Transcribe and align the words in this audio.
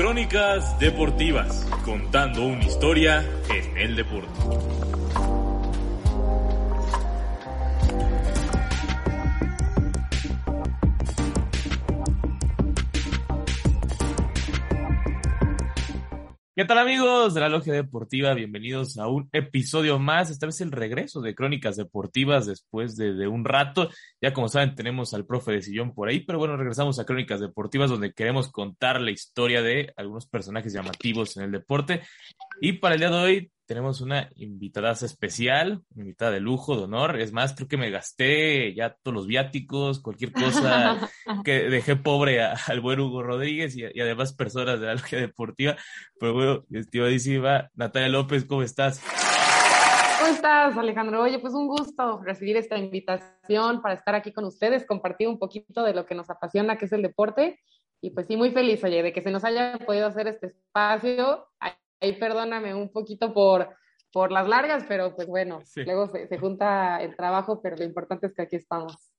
Crónicas 0.00 0.78
Deportivas, 0.78 1.66
contando 1.84 2.46
una 2.46 2.64
historia 2.64 3.22
en 3.50 3.76
el 3.76 3.96
deporte. 3.96 4.32
¿Qué 16.60 16.66
tal 16.66 16.76
amigos 16.76 17.32
de 17.32 17.40
la 17.40 17.48
Logia 17.48 17.72
Deportiva? 17.72 18.34
Bienvenidos 18.34 18.98
a 18.98 19.08
un 19.08 19.30
episodio 19.32 19.98
más, 19.98 20.28
esta 20.28 20.44
vez 20.44 20.60
el 20.60 20.70
regreso 20.70 21.22
de 21.22 21.34
Crónicas 21.34 21.76
Deportivas 21.76 22.44
después 22.44 22.98
de, 22.98 23.26
un 23.26 23.46
rato. 23.46 23.88
Ya 24.20 24.34
como 24.34 24.46
saben 24.46 24.74
tenemos 24.74 25.14
al 25.14 25.24
profe 25.24 25.52
de 25.52 25.62
sillón 25.62 25.94
por 25.94 26.10
ahí, 26.10 26.20
pero 26.20 26.38
bueno, 26.38 26.58
regresamos 26.58 26.98
a 26.98 27.06
Crónicas 27.06 27.40
Deportivas 27.40 27.88
donde 27.88 28.12
queremos 28.12 28.52
contar 28.52 29.00
la 29.00 29.10
historia 29.10 29.62
de 29.62 29.94
algunos 29.96 30.26
personajes 30.26 30.74
llamativos 30.74 31.34
en 31.38 31.44
el 31.44 31.52
deporte. 31.52 32.02
Y 32.60 32.74
para 32.74 32.96
el 32.96 33.00
día 33.00 33.08
de 33.08 33.16
hoy 33.16 33.52
tenemos 33.70 34.00
una 34.00 34.28
invitada 34.34 34.90
especial, 34.90 35.84
una 35.94 36.02
invitada 36.02 36.32
de 36.32 36.40
lujo, 36.40 36.76
de 36.76 36.82
honor. 36.82 37.20
Es 37.20 37.32
más, 37.32 37.54
creo 37.54 37.68
que 37.68 37.76
me 37.76 37.88
gasté 37.88 38.74
ya 38.74 38.96
todos 39.00 39.14
los 39.14 39.26
viáticos, 39.28 40.00
cualquier 40.00 40.32
cosa 40.32 41.08
que 41.44 41.70
dejé 41.70 41.94
pobre 41.94 42.42
al 42.42 42.80
buen 42.80 42.98
Hugo 42.98 43.22
Rodríguez 43.22 43.76
y, 43.76 43.84
además 43.84 44.32
personas 44.32 44.80
de 44.80 44.86
la 44.86 44.94
logia 44.94 45.20
deportiva. 45.20 45.76
Pero 46.18 46.34
bueno, 46.34 46.64
estimadísima 46.72 47.70
Natalia 47.74 48.08
López, 48.08 48.44
¿cómo 48.44 48.64
estás? 48.64 49.04
¿Cómo 50.18 50.32
estás, 50.32 50.76
Alejandro? 50.76 51.22
Oye, 51.22 51.38
pues 51.38 51.54
un 51.54 51.68
gusto 51.68 52.20
recibir 52.24 52.56
esta 52.56 52.76
invitación 52.76 53.82
para 53.82 53.94
estar 53.94 54.16
aquí 54.16 54.32
con 54.32 54.46
ustedes, 54.46 54.84
compartir 54.84 55.28
un 55.28 55.38
poquito 55.38 55.84
de 55.84 55.94
lo 55.94 56.06
que 56.06 56.16
nos 56.16 56.28
apasiona, 56.28 56.76
que 56.76 56.86
es 56.86 56.92
el 56.92 57.02
deporte. 57.02 57.60
Y 58.00 58.10
pues 58.10 58.26
sí, 58.26 58.36
muy 58.36 58.50
feliz, 58.50 58.82
oye, 58.82 59.04
de 59.04 59.12
que 59.12 59.22
se 59.22 59.30
nos 59.30 59.44
haya 59.44 59.78
podido 59.86 60.08
hacer 60.08 60.26
este 60.26 60.48
espacio 60.48 61.46
ahí 62.00 62.18
perdóname 62.18 62.74
un 62.74 62.90
poquito 62.90 63.32
por, 63.32 63.68
por 64.12 64.32
las 64.32 64.48
largas, 64.48 64.84
pero 64.88 65.14
pues 65.14 65.28
bueno, 65.28 65.60
luego 65.76 66.08
se, 66.08 66.38
junta 66.38 66.98
el 67.02 67.16
trabajo, 67.16 67.60
pero 67.62 67.76
lo 67.76 67.84
importante 67.84 68.26
es 68.26 68.34
que 68.34 68.42
aquí 68.42 68.56
estamos. 68.56 69.12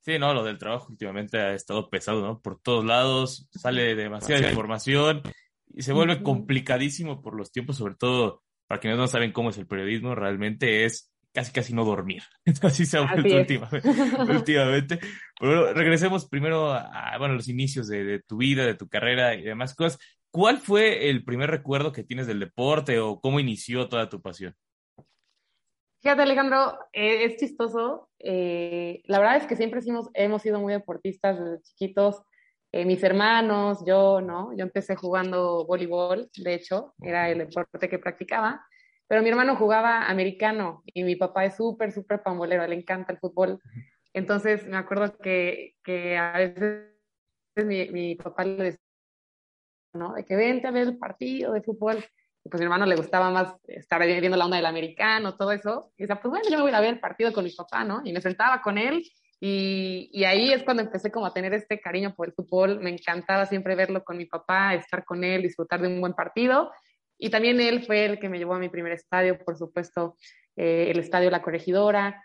Sí, 0.00 0.18
no, 0.18 0.34
lo 0.34 0.44
del 0.44 0.58
trabajo 0.58 0.88
últimamente 0.90 1.38
ha 1.38 1.54
estado 1.54 1.88
pesado, 1.88 2.20
¿no? 2.20 2.40
Por 2.40 2.60
todos 2.60 2.84
lados, 2.84 3.48
sale 3.52 3.94
demasiada 3.94 4.48
información 4.48 5.22
y 5.68 5.82
se 5.82 5.92
vuelve 5.92 6.22
complicadísimo 6.22 7.22
por 7.22 7.34
los 7.34 7.50
tiempos, 7.50 7.78
sobre 7.78 7.94
todo 7.94 8.42
para 8.66 8.80
quienes 8.80 8.98
no 8.98 9.06
saben 9.06 9.32
cómo 9.32 9.50
es 9.50 9.58
el 9.58 9.66
periodismo, 9.66 10.14
realmente 10.14 10.84
es 10.84 11.10
casi 11.32 11.52
casi 11.52 11.74
no 11.74 11.84
dormir. 11.84 12.22
Así 12.62 12.86
se 12.86 12.98
ha 12.98 13.00
vuelto 13.00 13.36
últimamente. 13.36 13.90
últimamente. 14.28 14.98
Pero 15.38 15.74
regresemos 15.74 16.28
primero 16.28 16.72
a, 16.72 17.16
bueno, 17.18 17.34
los 17.34 17.48
inicios 17.48 17.88
de, 17.88 18.04
de, 18.04 18.20
tu 18.20 18.36
vida, 18.36 18.64
de 18.64 18.74
tu 18.74 18.88
carrera 18.88 19.34
y 19.34 19.42
demás 19.42 19.74
cosas. 19.74 19.98
¿Cuál 20.34 20.58
fue 20.58 21.10
el 21.10 21.24
primer 21.24 21.48
recuerdo 21.48 21.92
que 21.92 22.02
tienes 22.02 22.26
del 22.26 22.40
deporte 22.40 22.98
o 22.98 23.20
cómo 23.20 23.38
inició 23.38 23.88
toda 23.88 24.08
tu 24.08 24.20
pasión? 24.20 24.52
Fíjate, 26.02 26.22
Alejandro, 26.22 26.76
eh, 26.92 27.22
es 27.22 27.36
chistoso. 27.36 28.10
Eh, 28.18 29.00
la 29.04 29.20
verdad 29.20 29.36
es 29.36 29.46
que 29.46 29.54
siempre 29.54 29.78
hemos, 29.86 30.10
hemos 30.12 30.42
sido 30.42 30.58
muy 30.58 30.72
deportistas 30.72 31.38
desde 31.38 31.62
chiquitos. 31.62 32.20
Eh, 32.72 32.84
mis 32.84 33.00
hermanos, 33.04 33.84
yo, 33.86 34.20
¿no? 34.20 34.50
Yo 34.56 34.64
empecé 34.64 34.96
jugando 34.96 35.66
voleibol, 35.66 36.28
de 36.36 36.54
hecho, 36.54 36.96
era 37.00 37.30
el 37.30 37.38
deporte 37.38 37.88
que 37.88 38.00
practicaba. 38.00 38.66
Pero 39.06 39.22
mi 39.22 39.28
hermano 39.28 39.54
jugaba 39.54 40.08
americano 40.08 40.82
y 40.84 41.04
mi 41.04 41.14
papá 41.14 41.44
es 41.44 41.54
súper, 41.54 41.92
súper 41.92 42.24
pambolero, 42.24 42.66
le 42.66 42.74
encanta 42.74 43.12
el 43.12 43.20
fútbol. 43.20 43.60
Entonces 44.12 44.66
me 44.66 44.78
acuerdo 44.78 45.16
que, 45.16 45.76
que 45.84 46.16
a 46.16 46.32
veces 46.32 46.90
mi, 47.54 47.88
mi 47.90 48.16
papá 48.16 48.44
le 48.44 48.64
decía, 48.64 48.83
¿no? 49.94 50.14
De 50.14 50.24
que 50.24 50.36
vente 50.36 50.66
a 50.66 50.70
ver 50.70 50.88
el 50.88 50.98
partido 50.98 51.52
de 51.52 51.62
fútbol. 51.62 52.04
Y 52.44 52.50
pues 52.50 52.60
a 52.60 52.62
mi 52.62 52.64
hermano 52.64 52.84
le 52.84 52.96
gustaba 52.96 53.30
más 53.30 53.54
estar 53.66 54.04
viendo 54.04 54.36
la 54.36 54.44
onda 54.44 54.56
del 54.56 54.66
americano, 54.66 55.36
todo 55.36 55.52
eso. 55.52 55.92
Y 55.96 56.02
decía, 56.02 56.20
pues 56.20 56.30
bueno, 56.30 56.44
yo 56.50 56.56
me 56.58 56.62
voy 56.62 56.72
a 56.72 56.80
ver 56.80 56.94
el 56.94 57.00
partido 57.00 57.32
con 57.32 57.44
mi 57.44 57.50
papá, 57.50 57.84
¿no? 57.84 58.02
Y 58.04 58.12
me 58.12 58.20
sentaba 58.20 58.60
con 58.60 58.76
él 58.76 59.02
y, 59.40 60.10
y, 60.12 60.24
ahí 60.24 60.52
es 60.52 60.62
cuando 60.62 60.82
empecé 60.82 61.10
como 61.10 61.26
a 61.26 61.34
tener 61.34 61.52
este 61.52 61.80
cariño 61.80 62.14
por 62.14 62.28
el 62.28 62.32
fútbol. 62.34 62.80
Me 62.80 62.90
encantaba 62.90 63.46
siempre 63.46 63.74
verlo 63.74 64.04
con 64.04 64.16
mi 64.16 64.26
papá, 64.26 64.74
estar 64.74 65.04
con 65.04 65.24
él, 65.24 65.42
disfrutar 65.42 65.80
de 65.80 65.88
un 65.88 66.00
buen 66.00 66.14
partido. 66.14 66.70
Y 67.18 67.30
también 67.30 67.60
él 67.60 67.84
fue 67.84 68.06
el 68.06 68.18
que 68.18 68.28
me 68.28 68.38
llevó 68.38 68.54
a 68.54 68.58
mi 68.58 68.68
primer 68.68 68.92
estadio, 68.92 69.38
por 69.38 69.56
supuesto, 69.56 70.16
eh, 70.56 70.88
el 70.90 70.98
estadio 70.98 71.30
La 71.30 71.42
Corregidora. 71.42 72.24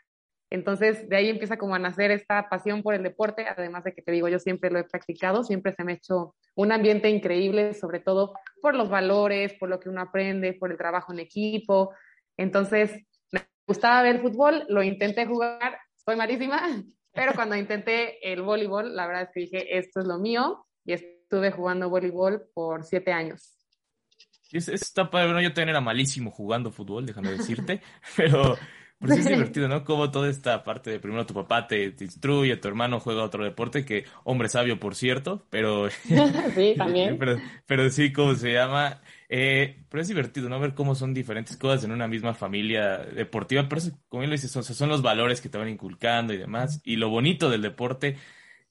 Entonces, 0.52 1.08
de 1.08 1.16
ahí 1.16 1.30
empieza 1.30 1.58
como 1.58 1.76
a 1.76 1.80
nacer 1.80 2.10
esta 2.10 2.50
pasión 2.50 2.82
por 2.82 2.96
el 2.96 3.04
deporte, 3.04 3.46
además 3.48 3.84
de 3.84 3.94
que 3.94 4.02
te 4.02 4.12
digo, 4.12 4.28
yo 4.30 4.40
siempre 4.40 4.72
lo 4.72 4.80
he 4.80 4.84
practicado, 4.84 5.44
siempre 5.44 5.74
se 5.74 5.84
me 5.84 5.92
ha 5.92 5.96
hecho 5.96 6.36
un 6.56 6.72
ambiente 6.72 7.10
increíble, 7.10 7.76
sobre 7.76 8.00
todo 8.00 8.34
por 8.62 8.76
los 8.76 8.90
valores, 8.90 9.54
por 9.54 9.70
lo 9.70 9.80
que 9.80 9.90
uno 9.90 10.02
aprende, 10.02 10.54
por 10.54 10.72
el 10.72 10.78
trabajo 10.78 11.14
en 11.14 11.20
equipo. 11.20 11.94
Entonces, 12.36 12.92
me 13.32 13.42
gustaba 13.68 14.02
ver 14.02 14.22
fútbol, 14.22 14.66
lo 14.70 14.82
intenté 14.82 15.28
jugar, 15.28 15.78
soy 15.96 16.16
malísima, 16.16 16.60
pero 17.14 17.34
cuando 17.34 17.56
intenté 17.56 18.32
el 18.32 18.42
voleibol, 18.42 18.96
la 18.96 19.06
verdad 19.06 19.24
es 19.24 19.30
que 19.32 19.40
dije, 19.42 19.78
esto 19.78 20.00
es 20.00 20.08
lo 20.08 20.18
mío, 20.18 20.66
y 20.84 20.94
estuve 20.94 21.52
jugando 21.52 21.90
voleibol 21.90 22.50
por 22.56 22.84
siete 22.84 23.12
años. 23.12 23.56
Es, 24.52 24.68
está 24.68 25.12
padre, 25.12 25.28
bueno, 25.28 25.42
yo 25.42 25.50
también 25.50 25.70
era 25.70 25.82
malísimo 25.82 26.32
jugando 26.32 26.72
fútbol, 26.72 27.06
déjame 27.06 27.30
decirte, 27.30 27.84
pero 28.18 28.58
pues 29.00 29.20
es 29.20 29.26
divertido, 29.28 29.68
¿no? 29.68 29.84
Como 29.84 30.12
toda 30.12 30.30
esta 30.30 30.64
parte 30.64 30.92
de 30.92 31.00
primero 31.00 31.26
tu 31.26 31.34
papá 31.34 31.68
te, 31.68 31.96
instruye, 32.00 32.58
tu 32.58 32.68
hermano 32.68 33.00
juega 33.00 33.24
otro 33.24 33.44
deporte, 33.44 33.86
que 33.86 34.06
hombre 34.24 34.50
sabio, 34.50 34.80
por 34.80 34.96
cierto, 34.96 35.46
pero... 35.50 35.90
sí, 36.56 36.74
también. 36.78 37.18
Pero, 37.66 37.90
sí, 37.90 38.12
¿cómo 38.12 38.36
se 38.36 38.54
llama? 38.54 39.02
Eh, 39.30 39.78
pero 39.90 40.02
es 40.02 40.08
divertido, 40.08 40.50
¿no? 40.50 40.60
Ver 40.60 40.74
cómo 40.74 40.96
son 40.96 41.14
diferentes 41.14 41.56
cosas 41.56 41.84
en 41.86 41.92
una 41.92 42.08
misma 42.08 42.34
familia 42.34 42.98
deportiva. 42.98 43.68
Pero 43.70 43.80
eso, 43.80 43.92
como 44.10 44.22
bien 44.22 44.32
lo 44.32 44.36
dices, 44.36 44.52
son, 44.52 44.64
son 44.64 44.90
los 44.90 45.02
valores 45.02 45.40
que 45.40 45.50
te 45.50 45.58
van 45.58 45.70
inculcando 45.70 46.34
y 46.34 46.38
demás. 46.38 46.82
Y 46.84 46.98
lo 46.98 47.10
bonito 47.10 47.50
del 47.50 47.62
deporte, 47.62 48.18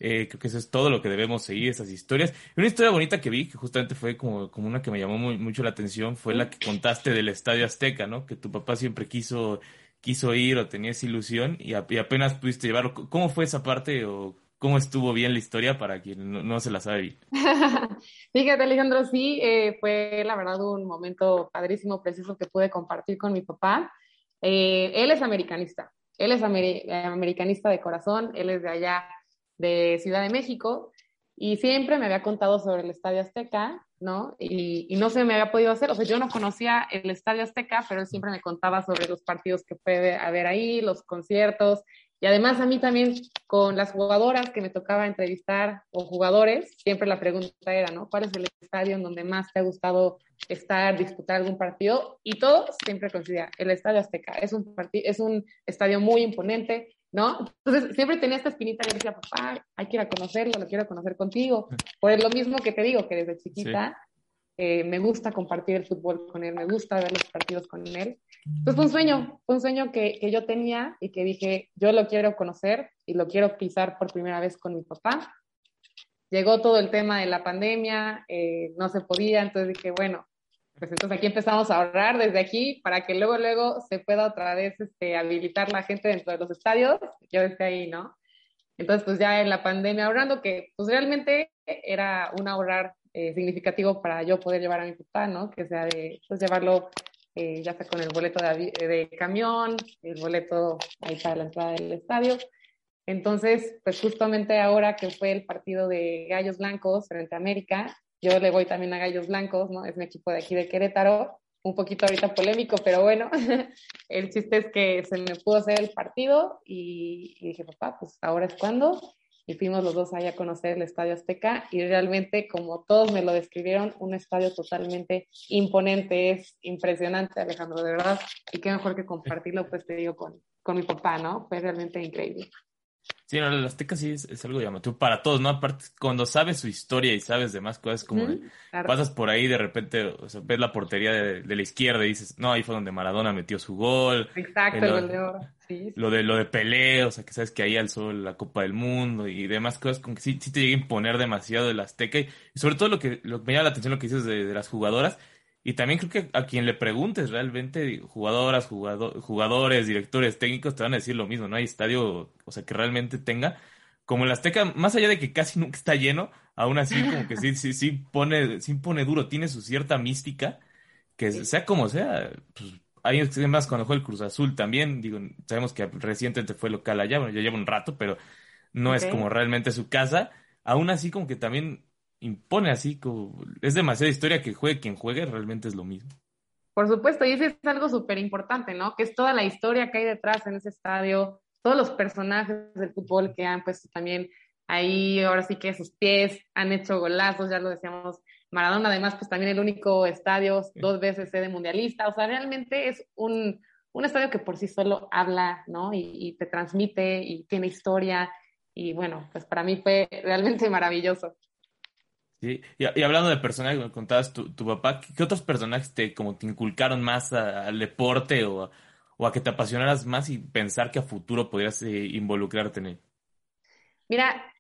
eh, 0.01 0.29
creo 0.29 0.39
que 0.39 0.49
eso 0.49 0.59
es 0.59 0.71
todo 0.71 0.91
lo 0.91 1.01
que 1.01 1.09
debemos 1.09 1.43
seguir, 1.43 1.71
esas 1.71 1.91
historias. 1.91 2.35
Una 2.57 2.67
historia 2.67 2.91
bonita 2.91 3.21
que 3.21 3.31
vi, 3.31 3.49
que 3.49 3.57
justamente 3.57 3.95
fue 3.95 4.17
como, 4.17 4.51
como 4.51 4.67
una 4.67 4.83
que 4.83 4.91
me 4.91 4.99
llamó 4.99 5.17
muy, 5.17 5.39
mucho 5.39 5.63
la 5.63 5.71
atención, 5.71 6.17
fue 6.17 6.35
la 6.35 6.51
que 6.51 6.65
contaste 6.65 7.11
del 7.11 7.29
Estadio 7.29 7.65
Azteca, 7.65 8.07
¿no? 8.07 8.27
Que 8.27 8.37
tu 8.37 8.51
papá 8.51 8.77
siempre 8.77 9.07
quiso 9.07 9.61
quiso 10.01 10.35
ir 10.35 10.59
o 10.59 10.69
tenías 10.69 11.03
ilusión 11.03 11.57
y, 11.59 11.75
apenas 11.75 12.35
pudiste 12.35 12.67
llevarlo. 12.67 12.95
¿Cómo 13.09 13.29
fue 13.29 13.45
esa 13.45 13.63
parte 13.63 14.05
o 14.05 14.37
cómo 14.59 14.79
estuvo 14.79 15.13
bien 15.13 15.33
la 15.33 15.39
historia 15.39 15.79
para 15.79 16.01
quien 16.01 16.47
no, 16.47 16.61
se 16.61 16.71
la 16.71 16.81
sabe 16.81 17.01
bien? 17.03 17.19
Fíjate, 18.33 18.63
Alejandro, 18.63 19.05
sí, 19.05 19.41
eh, 19.43 19.77
fue 19.81 20.23
la 20.25 20.37
verdad 20.37 20.61
un 20.65 20.85
momento 20.85 21.51
padrísimo, 21.53 22.03
preciso 22.03 22.37
que 22.37 22.47
pude 22.47 22.71
compartir 22.71 23.19
con 23.19 23.33
mi 23.33 23.43
papá. 23.43 23.93
Eh, 24.41 24.93
él 24.95 25.11
es 25.11 25.23
americanista, 25.23 25.93
él 26.17 26.33
es 26.33 26.43
americanista 26.43 27.71
de 27.71 27.81
corazón, 27.81 28.33
él 28.35 28.51
es 28.51 28.63
de 28.63 28.69
allá 28.69 29.05
de 29.57 29.99
Ciudad 30.01 30.23
de 30.23 30.31
México 30.31 30.93
y 31.37 31.57
siempre 31.57 31.99
me 31.99 32.07
había 32.07 32.23
contado 32.23 32.61
sobre 32.61 32.83
el 32.83 32.91
Estadio 32.91 33.21
Azteca 33.21 33.85
¿no? 34.01 34.37
Y, 34.39 34.97
no 34.97 35.11
se 35.11 35.25
me 35.25 35.35
había 35.35 35.53
podido 35.53 35.73
hacer, 35.73 35.91
o 35.91 35.95
sea, 35.95 36.05
yo 36.05 36.19
no 36.19 36.29
conocía 36.29 36.87
el 36.91 37.11
Estadio 37.11 37.43
Azteca, 37.43 37.85
pero 37.89 38.01
él 38.01 38.07
siempre 38.07 38.31
me 38.31 38.41
contaba 38.41 38.83
sobre 38.83 39.09
los 39.09 39.23
partidos 39.23 39.65
que 39.65 39.77
puede 39.77 40.17
haber 40.17 40.47
ahí, 40.47 40.81
los 40.81 41.03
conciertos, 41.03 41.83
y 42.21 42.27
además 42.27 42.61
a 42.61 42.67
mí 42.67 42.81
también 42.81 43.15
con 43.47 43.77
las 43.77 43.93
jugadoras 43.93 44.51
que 44.51 44.61
me 44.61 44.71
tocaba 44.71 45.07
entrevistar 45.07 45.83
o 45.91 46.05
jugadores, 46.05 46.77
siempre 46.79 47.07
la 47.07 47.21
pregunta 47.21 47.73
era, 47.73 47.93
¿no? 47.93 48.09
¿Cuál 48.11 48.25
es 48.25 48.33
el 48.35 48.47
estadio 48.61 48.97
en 48.97 49.05
donde 49.05 49.23
más 49.23 49.53
te 49.53 49.61
ha 49.61 49.63
gustado 49.63 50.19
estar, 50.49 50.99
disputar 50.99 51.37
algún 51.37 51.57
partido? 51.57 52.19
Y 52.25 52.41
todos 52.41 52.77
siempre 52.85 53.11
coincidían, 53.11 53.51
el 53.57 53.71
Estadio 53.71 54.01
Azteca 54.01 54.33
es 54.33 54.53
un, 54.53 54.75
es 54.93 55.21
un 55.21 55.45
estadio 55.65 56.01
muy 56.01 56.23
imponente, 56.23 56.89
¿no? 57.13 57.53
Entonces 57.65 57.95
siempre 57.95 58.19
tenía 58.19 58.37
esta 58.37 58.51
espinita 58.51 58.89
y 58.89 58.95
decía, 58.95 59.15
papá, 59.15 59.65
hay 59.77 59.87
que 59.87 59.97
ir 59.97 60.01
a 60.01 60.09
conocerlo, 60.09 60.59
lo 60.59 60.67
quiero 60.67 60.87
conocer 60.87 61.17
contigo. 61.17 61.69
Por 62.01 62.23
lo 62.23 62.31
mismo 62.31 62.59
que 62.59 62.73
te 62.73 62.83
digo, 62.83 63.09
que 63.09 63.17
desde 63.17 63.39
chiquita 63.39 63.99
eh, 64.57 64.85
me 64.85 64.99
gusta 64.99 65.33
compartir 65.33 65.77
el 65.77 65.87
fútbol 65.87 66.27
con 66.27 66.45
él, 66.45 66.55
me 66.55 66.65
gusta 66.65 66.97
ver 66.97 67.13
los 67.13 67.25
partidos 67.25 67.69
con 67.69 67.87
él. 67.87 68.19
Entonces 68.45 68.75
fue 68.75 68.85
un 68.85 68.91
sueño, 68.91 69.41
fue 69.47 69.55
un 69.55 69.61
sueño 69.61 69.93
que, 69.93 70.19
que 70.21 70.31
yo 70.31 70.47
tenía 70.47 70.97
y 71.01 71.11
que 71.11 71.25
dije, 71.25 71.71
yo 71.77 71.93
lo 71.93 72.09
quiero 72.09 72.35
conocer 72.37 72.91
y 73.07 73.15
lo 73.15 73.29
quiero 73.29 73.57
pisar 73.57 73.99
por 73.99 74.13
primera 74.13 74.41
vez 74.41 74.57
con 74.57 74.75
mi 74.75 74.83
papá. 74.83 75.33
Llegó 76.31 76.61
todo 76.61 76.79
el 76.79 76.91
tema 76.91 77.21
de 77.21 77.27
la 77.27 77.43
pandemia, 77.43 78.25
eh, 78.29 78.75
no 78.77 78.89
se 78.89 79.01
podía, 79.01 79.43
entonces 79.43 79.69
dije, 79.69 79.93
bueno, 79.93 80.27
pues 80.79 80.91
entonces 80.91 81.19
aquí 81.19 81.27
empezamos 81.27 81.71
a 81.71 81.77
ahorrar 81.77 82.19
desde 82.19 82.39
aquí 82.39 82.81
para 82.83 83.07
que 83.07 83.15
luego, 83.15 83.39
luego 83.39 83.81
se 83.89 83.99
pueda 83.99 84.27
otra 84.27 84.55
vez 84.55 84.79
este, 84.81 85.17
habilitar 85.17 85.73
la 85.73 85.83
gente 85.83 86.09
dentro 86.09 86.33
de 86.33 86.39
los 86.39 86.51
estadios. 86.51 86.99
Yo 87.31 87.43
desde 87.43 87.65
ahí, 87.65 87.89
¿no? 87.89 88.17
Entonces, 88.77 89.05
pues 89.05 89.19
ya 89.19 89.41
en 89.41 89.51
la 89.51 89.63
pandemia 89.63 90.07
ahorrando, 90.07 90.41
que 90.41 90.73
pues 90.77 90.89
realmente 90.89 91.51
era 91.67 92.33
un 92.39 92.47
ahorrar 92.47 92.95
eh, 93.13 93.35
significativo 93.35 94.01
para 94.01 94.23
yo 94.23 94.39
poder 94.39 94.61
llevar 94.61 94.81
a 94.81 94.85
mi 94.85 94.93
papá, 94.93 95.27
¿no? 95.27 95.51
Que 95.51 95.67
sea 95.67 95.87
de, 95.87 96.21
pues 96.29 96.41
llevarlo 96.41 96.91
eh, 97.35 97.63
ya 97.63 97.73
sea 97.75 97.87
con 97.87 98.01
el 98.01 98.09
boleto 98.09 98.43
de, 98.45 98.73
de, 98.87 99.09
camión, 99.17 99.77
el 100.03 100.21
boleto 100.21 100.79
ahí 101.01 101.17
para 101.23 101.37
la 101.37 101.45
entrada 101.45 101.73
del 101.73 101.93
estadio. 101.93 102.37
Entonces, 103.07 103.79
pues 103.85 104.01
justamente 104.01 104.61
ahora 104.61 104.97
que 104.97 105.11
fue 105.11 105.33
el 105.33 105.45
partido 105.45 105.89
de 105.89 106.27
Gallos 106.29 106.59
Blancos 106.59 107.07
frente 107.09 107.35
a 107.35 107.39
América, 107.39 107.97
yo 108.21 108.39
le 108.39 108.51
voy 108.51 108.65
también 108.65 108.93
a 108.95 108.99
Gallos 108.99 109.29
Blancos, 109.29 109.71
¿no? 109.71 109.85
Es 109.85 109.97
mi 109.97 110.05
equipo 110.05 110.31
de 110.31 110.39
aquí 110.39 110.55
de 110.55 110.69
Querétaro, 110.69 111.41
un 111.63 111.75
poquito 111.75 112.07
ahorita 112.07 112.35
polémico, 112.35 112.77
pero 112.85 113.03
bueno, 113.03 113.31
el 114.09 114.31
chiste 114.31 114.59
es 114.59 114.67
que 114.73 115.05
se 115.05 115.19
me 115.19 115.37
pudo 115.37 115.57
hacer 115.57 115.81
el 115.81 115.91
partido 115.91 116.61
y, 116.65 117.37
dije, 117.41 117.65
papá, 117.65 117.97
pues 117.99 118.19
ahora 118.23 118.47
es 118.47 118.55
cuando 118.55 119.01
y 119.47 119.55
fuimos 119.55 119.83
los 119.83 119.95
dos 119.95 120.13
allá 120.13 120.31
a 120.31 120.37
conocer 120.37 120.77
el 120.77 120.83
Estadio 120.83 121.15
Azteca 121.15 121.65
y 121.71 121.83
realmente, 121.87 122.49
como 122.49 122.85
todos 122.87 123.13
me 123.13 123.23
lo 123.23 123.33
describieron, 123.33 123.95
un 123.99 124.13
estadio 124.13 124.55
totalmente 124.55 125.29
imponente, 125.49 126.31
es 126.31 126.59
impresionante, 126.61 127.41
Alejandro, 127.41 127.83
de 127.83 127.93
verdad, 127.93 128.21
y 128.53 128.59
qué 128.59 128.71
mejor 128.71 128.95
que 128.95 129.07
compartirlo, 129.07 129.69
pues 129.71 129.87
te 129.87 129.95
digo, 129.95 130.17
con, 130.17 130.43
con 130.63 130.77
mi 130.77 130.83
papá, 130.83 131.17
¿no? 131.17 131.47
Fue 131.49 131.61
realmente 131.61 132.03
increíble. 132.03 132.51
Sí, 133.29 133.39
no, 133.41 133.49
el 133.49 133.63
Azteca 133.63 133.95
sí 133.95 134.13
es, 134.13 134.43
algo 134.47 134.59
llamativo 134.59 134.97
para 134.97 135.21
todos, 135.21 135.39
¿no? 135.39 135.51
Aparte, 135.51 135.85
cuando 136.01 136.25
sabes 136.25 136.61
su 136.61 136.67
historia 136.67 137.13
y 137.13 137.21
sabes 137.21 137.53
demás 137.53 137.79
cosas, 137.79 138.03
como 138.03 138.27
pasas 138.71 139.11
por 139.11 139.29
ahí 139.29 139.47
de 139.47 139.59
repente, 139.59 140.03
o 140.05 140.31
sea, 140.31 140.41
ves 140.43 140.59
la 140.59 140.73
portería 140.73 141.13
de, 141.13 141.55
la 141.57 141.61
izquierda 141.61 142.07
y 142.07 142.09
dices, 142.09 142.39
no, 142.39 142.53
ahí 142.53 142.63
fue 142.63 142.75
donde 142.75 142.91
Maradona 142.91 143.35
metió 143.35 143.59
su 143.59 143.77
gol. 143.77 144.31
Exacto, 144.35 144.83
el 144.83 144.93
gol 144.93 145.09
de 145.09 145.19
oro. 145.19 145.41
Sí, 145.67 145.93
Lo 145.95 146.09
de 146.09 146.23
lo 146.23 146.37
de 146.37 146.47
Pelé, 146.47 147.05
o 147.05 147.11
sea, 147.11 147.23
que 147.23 147.35
sabes 147.35 147.51
que 147.51 147.63
ahí 147.63 147.77
alzó 147.77 148.15
la 148.15 148.39
Copa 148.39 148.63
del 148.63 148.73
Mundo 148.73 149.29
y 149.29 149.47
demás 149.47 149.79
cosas, 149.79 149.99
como 149.99 150.15
que 150.15 150.23
sí, 150.23 150.39
sí 150.41 150.51
te 150.51 150.61
llega 150.61 150.79
a 150.79 150.81
imponer 150.81 151.19
demasiado 151.19 151.71
el 151.71 151.81
Azteca. 151.81 152.21
Y, 152.21 152.31
sobre 152.55 152.77
todo 152.77 152.89
lo 152.89 152.99
que, 152.99 153.21
lo 153.25 153.41
que 153.41 153.49
me 153.49 153.53
llama 153.53 153.65
la 153.65 153.71
atención 153.71 153.93
lo 153.93 153.99
que 153.99 154.07
dices 154.07 154.25
de 154.25 154.55
las 154.55 154.69
jugadoras, 154.69 155.19
y 155.69 155.75
también 155.75 155.99
creo 155.99 156.11
que 156.11 156.31
a 156.33 156.47
quien 156.47 156.65
le 156.65 156.73
preguntes 156.73 157.29
realmente, 157.29 157.99
jugadoras, 157.99 158.65
jugadores, 158.65 159.87
directores 159.87 160.39
técnicos, 160.39 160.75
te 160.75 160.83
van 160.83 160.95
a 160.95 160.97
decir 160.97 161.15
lo 161.15 161.27
mismo, 161.27 161.47
no 161.47 161.57
hay 161.57 161.65
estadio, 161.65 162.33
o 162.47 162.53
sea, 162.53 162.65
que 162.65 162.73
realmente 162.73 163.19
tenga. 163.19 163.59
Como 164.07 164.25
el 164.25 164.31
Azteca, 164.33 164.65
más 164.65 164.95
allá 164.95 165.09
de 165.09 165.19
que 165.19 165.35
casi 165.35 165.61
nunca 165.61 165.77
está 165.77 165.95
lleno, 165.95 166.31
aún 166.57 166.79
así 166.79 166.95
como 167.03 167.29
que 167.29 167.37
sí, 167.37 167.55
sí, 167.55 167.75
sí 167.75 167.91
pone, 168.11 168.63
sí 168.63 168.77
pone 168.77 169.05
duro, 169.05 169.29
tiene 169.29 169.47
su 169.47 169.61
cierta 169.61 169.99
mística, 169.99 170.59
que 171.17 171.31
sea 171.45 171.67
como 171.67 171.91
sea, 171.91 172.31
pues 172.55 172.73
hay 173.03 173.47
más 173.47 173.67
cuando 173.67 173.85
juega 173.85 174.01
el 174.01 174.07
Cruz 174.07 174.23
Azul 174.23 174.57
también, 174.57 175.03
digo, 175.03 175.21
sabemos 175.47 175.75
que 175.75 175.85
recientemente 175.85 176.55
fue 176.55 176.71
local 176.71 176.99
allá, 176.99 177.19
bueno, 177.19 177.35
ya 177.35 177.43
lleva 177.43 177.57
un 177.57 177.67
rato, 177.67 177.99
pero 177.99 178.17
no 178.73 178.95
es 178.95 179.05
como 179.05 179.29
realmente 179.29 179.71
su 179.73 179.91
casa, 179.91 180.31
aún 180.65 180.89
así 180.89 181.11
como 181.11 181.27
que 181.27 181.37
también 181.37 181.85
impone 182.21 182.71
así, 182.71 182.99
como, 182.99 183.45
es 183.63 183.75
demasiada 183.75 184.11
historia 184.11 184.43
que 184.43 184.55
juegue 184.55 184.81
quien 184.81 184.97
juegue, 184.97 185.27
realmente 185.27 185.69
es 185.69 185.75
lo 185.75 185.85
mismo. 185.85 186.11
Por 186.75 186.89
supuesto, 186.89 187.25
y 187.25 187.33
eso 187.33 187.45
es 187.45 187.57
algo 187.65 187.89
súper 187.89 188.19
importante, 188.19 188.75
¿no? 188.75 188.95
Que 188.97 189.03
es 189.03 189.15
toda 189.15 189.33
la 189.33 189.45
historia 189.45 189.91
que 189.91 189.99
hay 189.99 190.05
detrás 190.05 190.47
en 190.47 190.55
ese 190.55 190.69
estadio, 190.69 191.41
todos 191.63 191.77
los 191.77 191.91
personajes 191.91 192.73
del 192.75 192.93
fútbol 192.93 193.35
que 193.37 193.45
han 193.45 193.65
puesto 193.65 193.89
también 193.93 194.29
ahí, 194.69 195.21
ahora 195.23 195.43
sí 195.43 195.57
que 195.57 195.75
sus 195.75 195.91
pies 195.91 196.39
han 196.55 196.73
hecho 196.73 197.01
golazos, 197.01 197.51
ya 197.51 197.59
lo 197.59 197.71
decíamos, 197.71 198.21
Maradona 198.51 198.91
además, 198.91 199.17
pues 199.17 199.29
también 199.29 199.51
el 199.51 199.61
único 199.61 200.07
estadio, 200.07 200.63
dos 200.75 201.01
veces 201.01 201.31
sede 201.31 201.49
mundialista, 201.49 202.07
o 202.07 202.15
sea, 202.15 202.27
realmente 202.27 202.89
es 202.89 203.05
un, 203.15 203.61
un 203.93 204.05
estadio 204.05 204.31
que 204.31 204.39
por 204.39 204.57
sí 204.57 204.69
solo 204.69 205.09
habla, 205.11 205.65
¿no? 205.67 205.93
Y, 205.93 206.13
y, 206.15 206.37
te 206.37 206.47
transmite 206.47 207.23
y 207.23 207.45
tiene 207.45 207.67
historia, 207.67 208.31
y 208.75 208.93
bueno, 208.93 209.29
pues 209.33 209.45
para 209.45 209.65
mí 209.65 209.81
fue 209.83 210.09
realmente 210.23 210.71
maravilloso. 210.71 211.35
Sí, 212.41 212.61
y, 212.79 213.03
hablando 213.03 213.31
de 213.31 213.37
personajes, 213.39 213.81
me 213.81 213.91
contabas 213.91 214.33
tu, 214.33 214.53
tu, 214.55 214.65
papá, 214.65 215.01
¿qué 215.01 215.23
otros 215.25 215.43
personajes 215.43 215.93
te, 215.93 216.15
como 216.15 216.37
te 216.37 216.47
inculcaron 216.47 217.03
más 217.03 217.33
al 217.33 217.81
deporte 217.81 218.45
o 218.45 218.71
a, 219.19 219.33
que 219.33 219.41
te 219.41 219.51
apasionaras 219.51 220.07
más 220.07 220.31
y 220.31 220.39
pensar 220.39 220.93
que 220.93 221.01
a 221.01 221.03
futuro 221.03 221.51
podrías 221.51 221.83
eh, 221.83 222.07
involucrarte 222.07 222.79
en 222.79 222.87
él? 222.87 223.01
Mira, 224.09 224.53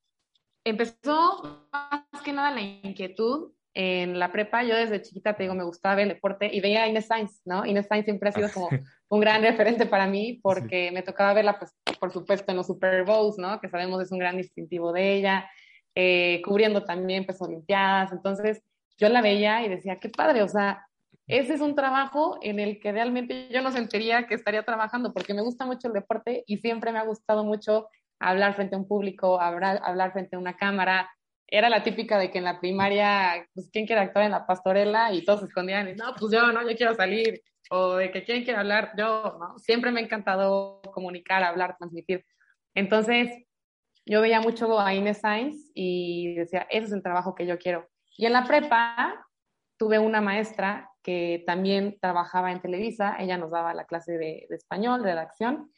empezó 0.65 1.69
más 1.73 2.23
que 2.25 2.33
nada 2.33 2.51
la 2.51 2.63
inquietud 2.63 3.53
en 3.75 4.19
la 4.19 4.33
prepa. 4.33 4.65
Yo 4.65 4.75
desde 4.75 5.01
chiquita, 5.01 5.37
te 5.37 5.45
digo, 5.45 5.55
me 5.55 5.63
gustaba 5.63 5.95
ver 5.95 6.09
el 6.09 6.15
deporte 6.15 6.51
y 6.53 6.61
veía 6.61 6.83
a 6.83 6.89
Inés 6.89 7.07
Sainz, 7.07 7.43
¿no? 7.45 7.65
Inés 7.65 7.87
Sainz 7.87 8.07
siempre 8.07 8.31
ha 8.31 8.33
sido 8.33 8.51
como 8.53 8.71
un 9.09 9.21
gran 9.21 9.41
referente 9.43 9.87
para 9.87 10.09
mí 10.09 10.41
porque 10.43 10.91
me 10.91 11.03
tocaba 11.03 11.33
verla, 11.33 11.61
pues, 11.61 11.77
por 12.01 12.11
supuesto, 12.13 12.51
en 12.51 12.57
los 12.57 12.67
Super 12.67 13.05
Bowls, 13.05 13.39
¿no? 13.39 13.61
Que 13.61 13.69
sabemos 13.69 14.03
es 14.03 14.11
un 14.11 14.19
gran 14.19 14.37
distintivo 14.37 14.93
de 14.93 15.15
ella 15.15 15.49
eh, 15.95 16.43
cubriendo 16.45 16.85
también 16.85 17.27
pues 17.27 17.41
olimpiadas, 17.41 18.13
entonces 18.13 18.63
yo 18.97 19.09
la 19.09 19.23
veía 19.23 19.65
y 19.65 19.69
decía, 19.69 19.99
qué 20.01 20.09
padre, 20.09 20.43
o 20.43 20.49
sea, 20.49 20.89
ese 21.29 21.55
es 21.55 21.61
un 21.61 21.75
trabajo 21.75 22.39
en 22.43 22.59
el 22.59 22.81
que 22.81 22.91
realmente 22.91 23.49
yo 23.51 23.61
no 23.61 23.71
sentiría 23.71 24.27
que 24.27 24.35
estaría 24.35 24.63
trabajando 24.63 25.13
porque 25.13 25.35
me 25.35 25.43
gusta 25.43 25.67
mucho 25.67 25.89
el 25.89 25.95
deporte 25.95 26.43
y 26.47 26.57
siempre 26.57 26.91
me 26.91 26.99
ha 26.99 27.05
gustado 27.05 27.45
mucho 27.45 27.89
hablar 28.19 28.55
frente 28.55 28.75
a 28.75 28.79
un 28.79 28.89
público, 28.89 29.41
hablar, 29.41 29.81
hablar 29.85 30.13
frente 30.13 30.37
a 30.37 30.39
una 30.39 30.57
cámara. 30.57 31.11
Era 31.47 31.69
la 31.69 31.83
típica 31.83 32.19
de 32.19 32.31
que 32.31 32.39
en 32.39 32.45
la 32.45 32.61
primaria, 32.61 33.47
pues, 33.55 33.69
¿quién 33.71 33.87
quiere 33.87 34.03
actuar 34.03 34.25
en 34.25 34.33
la 34.33 34.47
pastorela? 34.47 35.13
Y 35.13 35.25
todos 35.25 35.41
se 35.41 35.47
escondían 35.47 35.89
y, 35.89 35.95
no, 35.95 36.15
pues 36.19 36.33
yo, 36.33 36.51
no, 36.53 36.69
yo 36.69 36.77
quiero 36.77 36.95
salir. 36.95 37.43
O 37.71 37.97
de 37.97 38.11
que, 38.11 38.25
¿quién 38.25 38.45
quiere 38.45 38.59
hablar? 38.59 38.93
Yo, 38.97 39.37
¿no? 39.39 39.59
Siempre 39.59 39.91
me 39.91 40.01
ha 40.01 40.05
encantado 40.05 40.81
comunicar, 40.93 41.45
hablar, 41.45 41.77
transmitir. 41.79 42.25
Entonces, 42.75 43.31
yo 44.09 44.23
veía 44.23 44.41
mucho 44.41 44.81
a 44.81 44.95
Inés 44.95 45.19
Sainz 45.19 45.71
y 45.75 46.35
decía, 46.35 46.67
ese 46.71 46.87
es 46.87 46.93
el 46.93 47.03
trabajo 47.03 47.35
que 47.35 47.47
yo 47.47 47.59
quiero. 47.59 47.89
Y 48.17 48.27
en 48.27 48.33
la 48.33 48.45
prepa 48.45 49.27
tuve 49.77 49.99
una 49.99 50.21
maestra 50.21 50.91
que 51.03 51.45
también 51.47 51.99
trabajaba 52.01 52.51
en 52.51 52.61
Televisa, 52.61 53.17
ella 53.19 53.37
nos 53.37 53.51
daba 53.51 53.75
la 53.75 53.85
clase 53.85 54.19
de, 54.19 54.47
español, 54.51 55.03
de 55.03 55.11
redacción, 55.11 55.71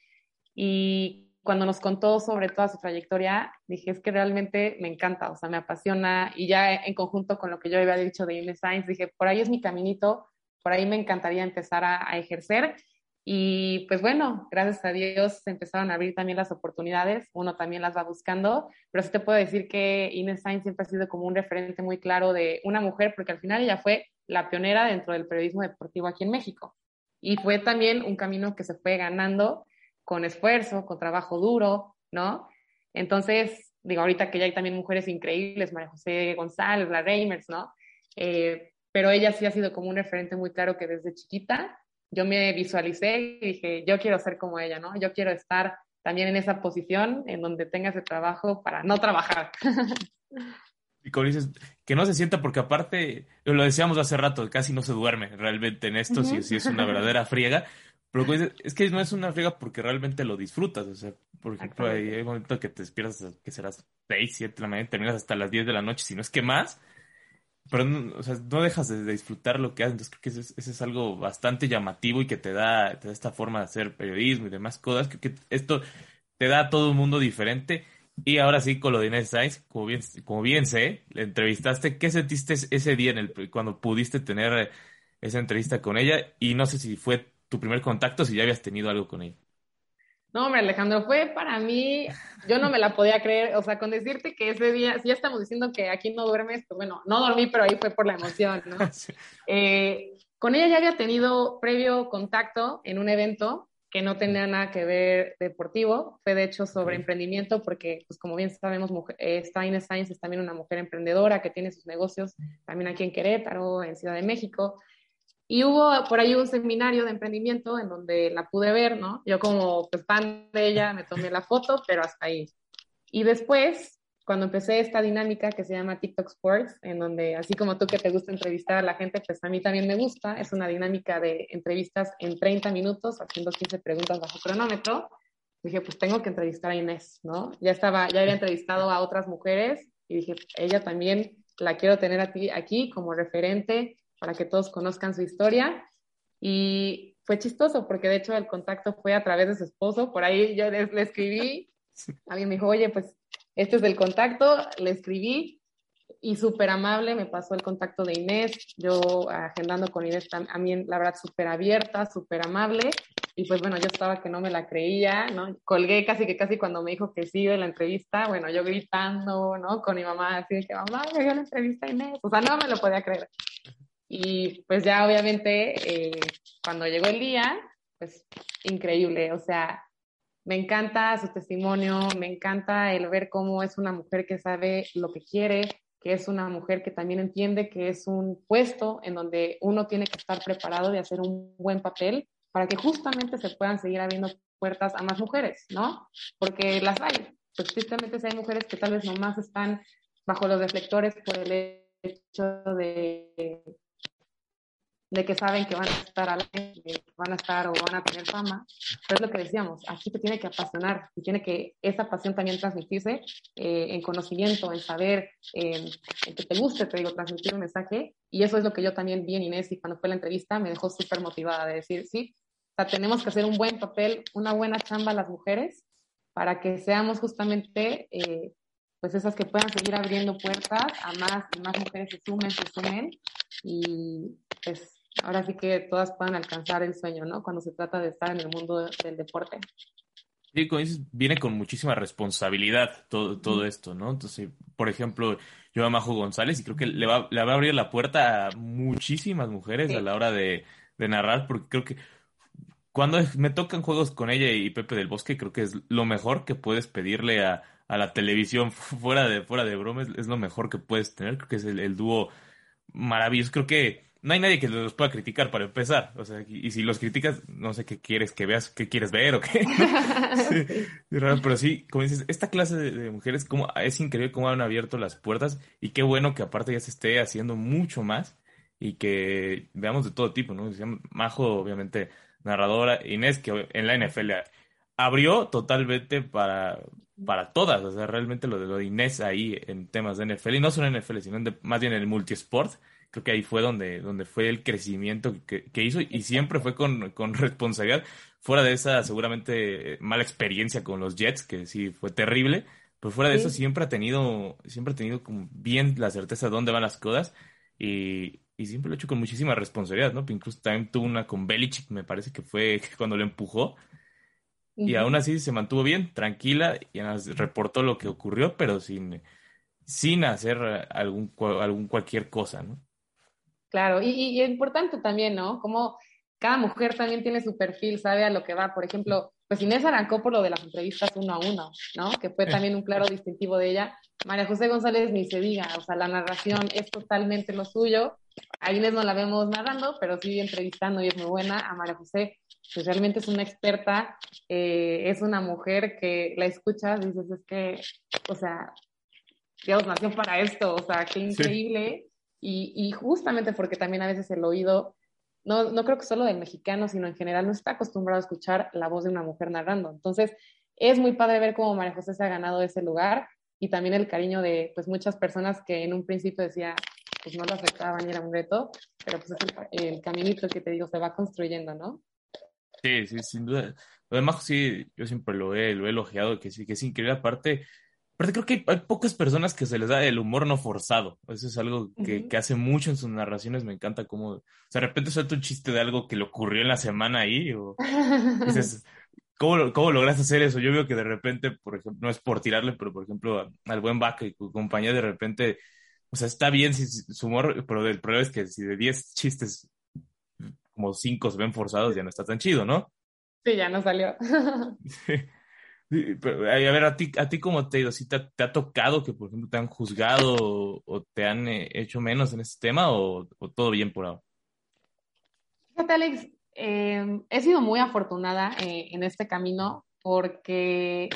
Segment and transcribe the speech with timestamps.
[0.55, 5.37] y cuando nos contó sobre toda su trayectoria, dije, es que realmente me encanta, o
[5.37, 8.61] sea, me apasiona, y ya en conjunto con lo que yo había dicho de Inés
[8.61, 10.27] Sainz, dije, por ahí es mi caminito,
[10.63, 12.77] por ahí me encantaría empezar a ejercer,
[13.25, 17.83] y pues bueno, gracias a Dios se empezaron a abrir también las oportunidades, uno también
[17.83, 21.25] las va buscando, pero sí te puedo decir que Ines Sainz siempre ha sido como
[21.25, 25.13] un referente muy claro de una mujer, porque al final ella fue la pionera dentro
[25.13, 26.77] del periodismo deportivo aquí en México.
[27.21, 29.67] Y fue también un camino que se fue ganando
[30.05, 32.49] con esfuerzo, con trabajo duro, ¿no?
[32.95, 37.73] Entonces, digo, ahorita que ya hay también mujeres increíbles, María José González, la Reimers, ¿no?
[38.17, 41.80] Eh, pero ella sí ha sido como un referente muy claro que desde chiquita
[42.11, 44.99] yo me visualicé y dije, yo quiero ser como ella, ¿no?
[44.99, 49.53] Yo quiero estar también en esa posición en donde tenga ese trabajo para no trabajar.
[51.03, 51.49] Y como dices,
[51.87, 55.89] que no se sienta porque aparte, lo decíamos hace rato, casi no se duerme realmente
[55.89, 57.65] en esto, si, si, es una verdadera friega,
[58.11, 61.89] pero es que no es una friega porque realmente lo disfrutas, o sea, por ejemplo,
[61.89, 65.35] hay, hay momentos que te despiertas, que serás 6, 7 de la mañana, terminas hasta
[65.35, 66.79] las 10 de la noche, si no es que más,
[67.71, 69.93] pero no, o sea, no dejas de, disfrutar lo que haces.
[69.93, 73.33] Entonces creo que eso es, algo bastante llamativo y que te da, te da esta
[73.33, 75.09] forma de hacer periodismo y demás cosas.
[75.09, 75.83] Creo que esto
[76.39, 77.87] te da a todo un mundo diferente.
[78.25, 81.99] Y ahora sí, con lo de Inés Sainz, como bien, como bien sé, le entrevistaste.
[81.99, 84.71] ¿Qué sentiste ese día en el, cuando pudiste tener
[85.21, 86.35] esa entrevista con ella?
[86.39, 89.37] Y no sé si fue tu primer contacto, si ya habías tenido algo con ella.
[90.33, 92.07] No, hombre, Alejandro, fue para mí,
[92.49, 95.15] yo no me la podía creer, o sea, con decirte que ese día, si ya
[95.15, 98.15] estamos diciendo que aquí no duermes, pues bueno, no dormí, pero ahí fue por la
[98.15, 98.77] emoción, ¿no?
[99.47, 104.71] Eh, con ella ya había tenido previo contacto en un evento que no tenía nada
[104.71, 109.43] que ver deportivo, fue de hecho sobre emprendimiento, porque, pues como bien sabemos, mujer, eh,
[109.45, 113.83] Stein Science es también una mujer emprendedora que tiene sus negocios también aquí en Querétaro,
[113.83, 114.81] en Ciudad de México,
[115.53, 119.21] y hubo por ahí un seminario de emprendimiento en donde la pude ver, ¿no?
[119.27, 122.47] Yo como pues, fan de ella me tomé la foto, pero hasta ahí.
[123.11, 127.77] Y después cuando empecé esta dinámica que se llama TikTok Sports, en donde así como
[127.77, 130.35] tú que te gusta entrevistar a la gente, pues a mí también me gusta.
[130.35, 135.09] Es una dinámica de entrevistas en 30 minutos, haciendo 15 preguntas bajo cronómetro.
[135.65, 137.51] Dije, pues tengo que entrevistar a Inés, ¿no?
[137.61, 142.21] Ya estaba, ya había entrevistado a otras mujeres y dije, ella también la quiero tener
[142.21, 145.85] a ti aquí como referente para que todos conozcan su historia.
[146.41, 150.13] Y fue chistoso porque de hecho el contacto fue a través de su esposo.
[150.13, 151.73] Por ahí yo le, le escribí,
[152.29, 153.15] alguien me dijo, oye, pues
[153.57, 155.61] este es el contacto, le escribí
[156.21, 160.99] y súper amable, me pasó el contacto de Inés, yo agendando con Inés también, la
[160.99, 162.91] verdad, súper abierta, súper amable.
[163.37, 165.57] Y pues bueno, yo estaba que no me la creía, ¿no?
[165.65, 169.57] Colgué casi que casi cuando me dijo que sí de la entrevista, bueno, yo gritando,
[169.57, 169.81] ¿no?
[169.81, 172.41] Con mi mamá, así de que mamá, me dio la entrevista a Inés, o sea,
[172.41, 173.29] no me lo podía creer.
[174.13, 176.21] Y pues ya obviamente, eh,
[176.65, 177.61] cuando llegó el día,
[177.97, 178.27] pues
[178.65, 179.85] increíble, o sea,
[180.45, 185.13] me encanta su testimonio, me encanta el ver cómo es una mujer que sabe lo
[185.13, 185.63] que quiere,
[186.01, 190.07] que es una mujer que también entiende que es un puesto en donde uno tiene
[190.07, 194.29] que estar preparado de hacer un buen papel para que justamente se puedan seguir abriendo
[194.59, 196.09] puertas a más mujeres, ¿no?
[196.37, 197.39] Porque las hay.
[197.57, 199.81] Pues tristemente hay mujeres que tal vez nomás están
[200.27, 202.45] bajo los reflectores por el hecho
[202.77, 203.63] de
[205.11, 206.49] de que saben que van a estar al
[207.17, 208.65] van a estar o van a tener fama,
[209.09, 212.35] pero es lo que decíamos, aquí te tiene que apasionar y tiene que esa pasión
[212.35, 213.21] también transmitirse
[213.57, 215.91] eh, en conocimiento, en saber, en
[216.35, 219.27] que te guste, te digo, transmitir un mensaje y eso es lo que yo también
[219.27, 222.35] vi en Inés y cuando fue la entrevista me dejó súper motivada de decir, sí,
[222.37, 225.85] o sea, tenemos que hacer un buen papel, una buena chamba a las mujeres
[226.33, 228.53] para que seamos justamente eh,
[229.01, 232.65] pues esas que puedan seguir abriendo puertas a más y más mujeres se sumen, se
[232.73, 233.11] sumen
[233.65, 237.43] y pues ahora sí que todas puedan alcanzar el sueño, ¿no?
[237.43, 239.59] Cuando se trata de estar en el mundo del deporte.
[240.53, 244.11] Sí, como dices, viene con muchísima responsabilidad todo, todo esto, ¿no?
[244.11, 245.39] Entonces, por ejemplo,
[245.73, 248.49] yo a Majo González y creo que le va, le va a abrir la puerta
[248.49, 250.65] a muchísimas mujeres a la hora de,
[250.99, 251.97] de narrar, porque creo que
[252.93, 256.45] cuando me tocan juegos con ella y Pepe del Bosque, creo que es lo mejor
[256.45, 260.69] que puedes pedirle a, a la televisión fuera de, fuera de bromas, es lo mejor
[260.69, 262.31] que puedes tener, creo que es el, el dúo
[262.93, 266.13] maravilloso, creo que no hay nadie que los pueda criticar para empezar.
[266.17, 269.35] O sea, y, si los criticas, no sé qué quieres que veas, qué quieres ver
[269.35, 269.67] o qué.
[271.09, 275.17] pero sí, como dices, esta clase de, mujeres, como, es increíble cómo han abierto las
[275.17, 278.39] puertas y qué bueno que aparte ya se esté haciendo mucho más
[278.79, 280.71] y que veamos de todo tipo, ¿no?
[281.11, 282.11] Majo, obviamente,
[282.45, 284.33] narradora, Inés, que en la NFL
[284.97, 286.81] abrió totalmente para,
[287.25, 287.83] para todas.
[287.83, 290.71] O sea, realmente lo de, lo de Inés ahí en temas de NFL, y no
[290.71, 292.73] solo en NFL, sino más bien en el multisport
[293.11, 297.11] creo que ahí fue donde, donde fue el crecimiento que, hizo y siempre fue con,
[297.11, 298.05] con, responsabilidad,
[298.41, 302.65] fuera de esa seguramente mala experiencia con los Jets, que sí fue terrible,
[303.01, 306.53] pero fuera de eso siempre ha tenido, siempre ha tenido como bien la certeza de
[306.53, 307.35] dónde van las cosas
[307.79, 310.25] y, y siempre lo ha hecho con muchísima responsabilidad, ¿no?
[310.29, 313.77] Incluso también tuvo una con Belichick, me parece que fue cuando lo empujó.
[314.77, 317.01] Y aún así se mantuvo bien, tranquila, y
[317.33, 319.21] reportó lo que ocurrió, pero sin,
[319.85, 320.59] sin hacer
[320.91, 322.81] algún, algún cualquier cosa, ¿no?
[323.71, 325.61] Claro, y, es importante también, ¿no?
[325.61, 325.97] Como
[326.39, 328.75] cada mujer también tiene su perfil, sabe a lo que va.
[328.75, 332.11] Por ejemplo, pues Inés arrancó por lo de las entrevistas uno a uno, ¿no?
[332.21, 333.97] Que fue también un claro distintivo de ella.
[334.27, 338.17] María José González ni se diga, o sea, la narración es totalmente lo suyo.
[338.61, 341.61] A Inés no la vemos narrando, pero sí entrevistando y es muy buena.
[341.61, 342.39] A María José,
[342.75, 344.17] pues realmente es una experta,
[344.49, 347.81] eh, es una mujer que la escuchas y dices, es que,
[348.29, 348.73] o sea,
[349.65, 352.10] Dios nació para esto, o sea, qué increíble.
[352.41, 354.97] Y, justamente porque también a veces el oído,
[355.45, 358.71] no, no creo que solo del mexicano, sino en general, no está acostumbrado a escuchar
[358.73, 359.91] la voz de una mujer narrando.
[359.91, 360.35] Entonces,
[360.77, 363.29] es muy padre ver cómo María José se ha ganado ese lugar
[363.59, 366.75] y también el cariño de pues muchas personas que en un principio decía
[367.23, 368.71] pues no lo aceptaban y era un reto,
[369.05, 372.03] pero pues es el, caminito que te digo se va construyendo, ¿no?
[372.83, 373.75] Sí, sí, sin duda.
[374.09, 377.13] Además, sí, yo siempre lo he, lo he elogiado, que sí, que es increíble.
[377.13, 377.67] Aparte,
[378.21, 381.19] pero creo que hay, pocas personas que se les da el humor no forzado.
[381.27, 383.65] Eso es algo que, que hace mucho en sus narraciones.
[383.65, 386.61] Me encanta cómo, o sea, de repente suelta un chiste de algo que le ocurrió
[386.61, 387.55] en la semana ahí.
[387.55, 387.77] O
[388.45, 388.85] dices,
[389.39, 390.59] ¿cómo, ¿cómo logras hacer eso?
[390.59, 393.81] Yo veo que de repente, por ejemplo, no es por tirarle, pero por ejemplo, al
[393.81, 395.59] buen Vaca y compañía, de repente,
[396.11, 399.15] o sea, está bien si, su humor, pero el problema es que si de 10
[399.15, 399.67] chistes,
[400.75, 402.93] como 5 se ven forzados, ya no está tan chido, ¿no?
[403.47, 404.15] Sí, ya no salió.
[405.07, 405.15] sí
[405.91, 409.13] a ver, a ti, a ti cómo te ha ido, ¿Sí te, ha tocado que,
[409.13, 413.27] por ejemplo, te han juzgado o, te han eh, hecho menos en este tema o,
[413.55, 414.23] todo bien por ahora?
[415.71, 421.09] Fíjate, Alex, em, he sido muy afortunada eh, en este camino porque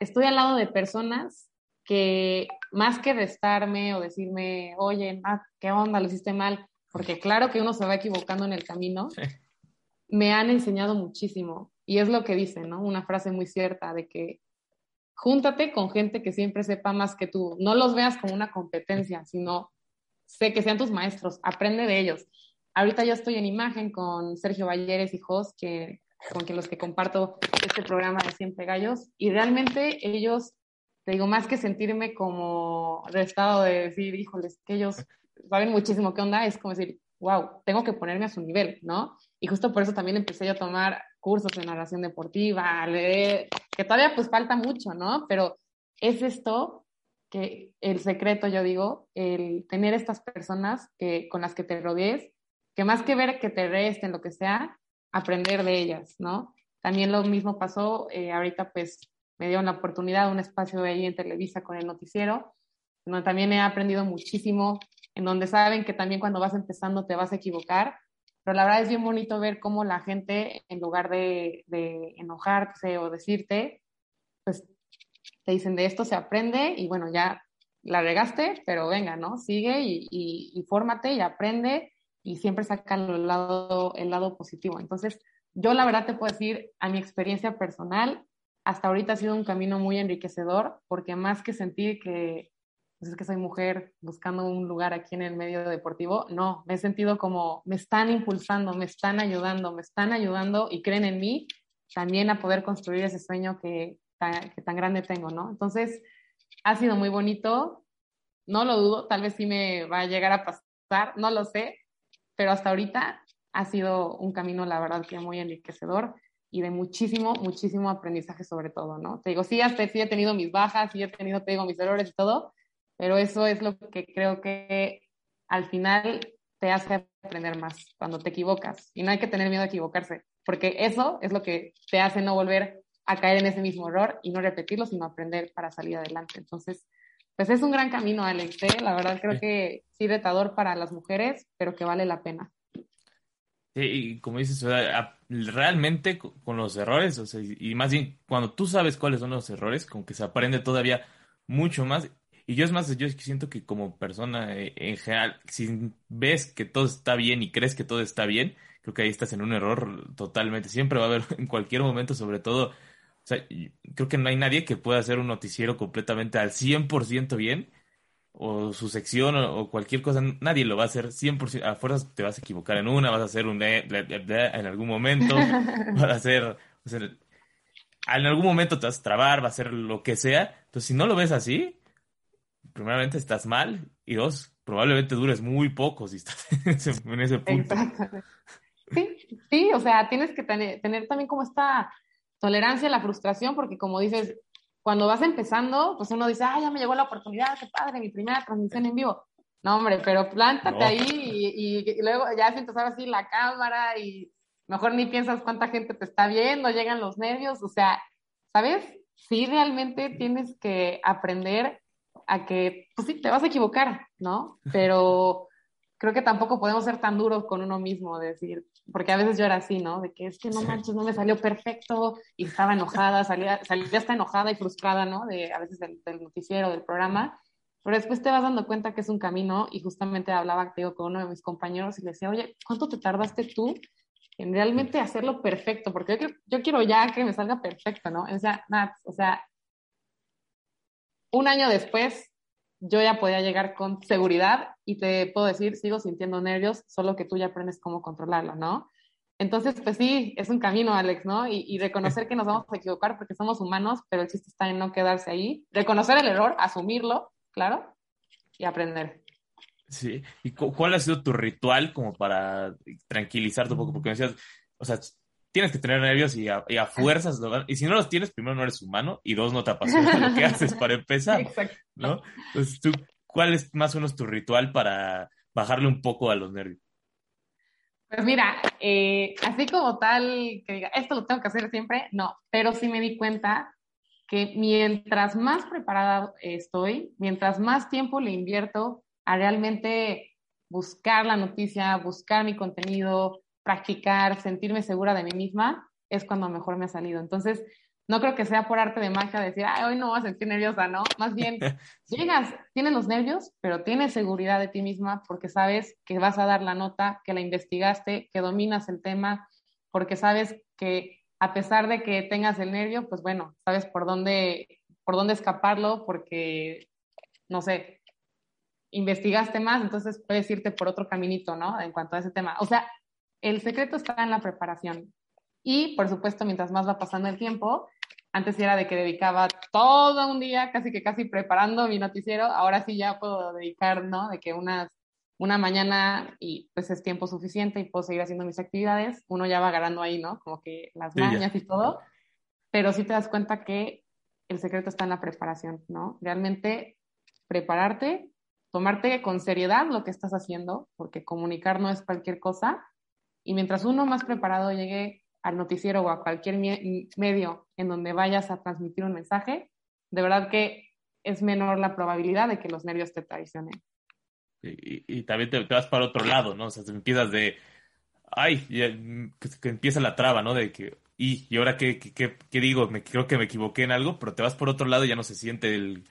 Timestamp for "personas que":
0.66-2.48, 50.20-51.30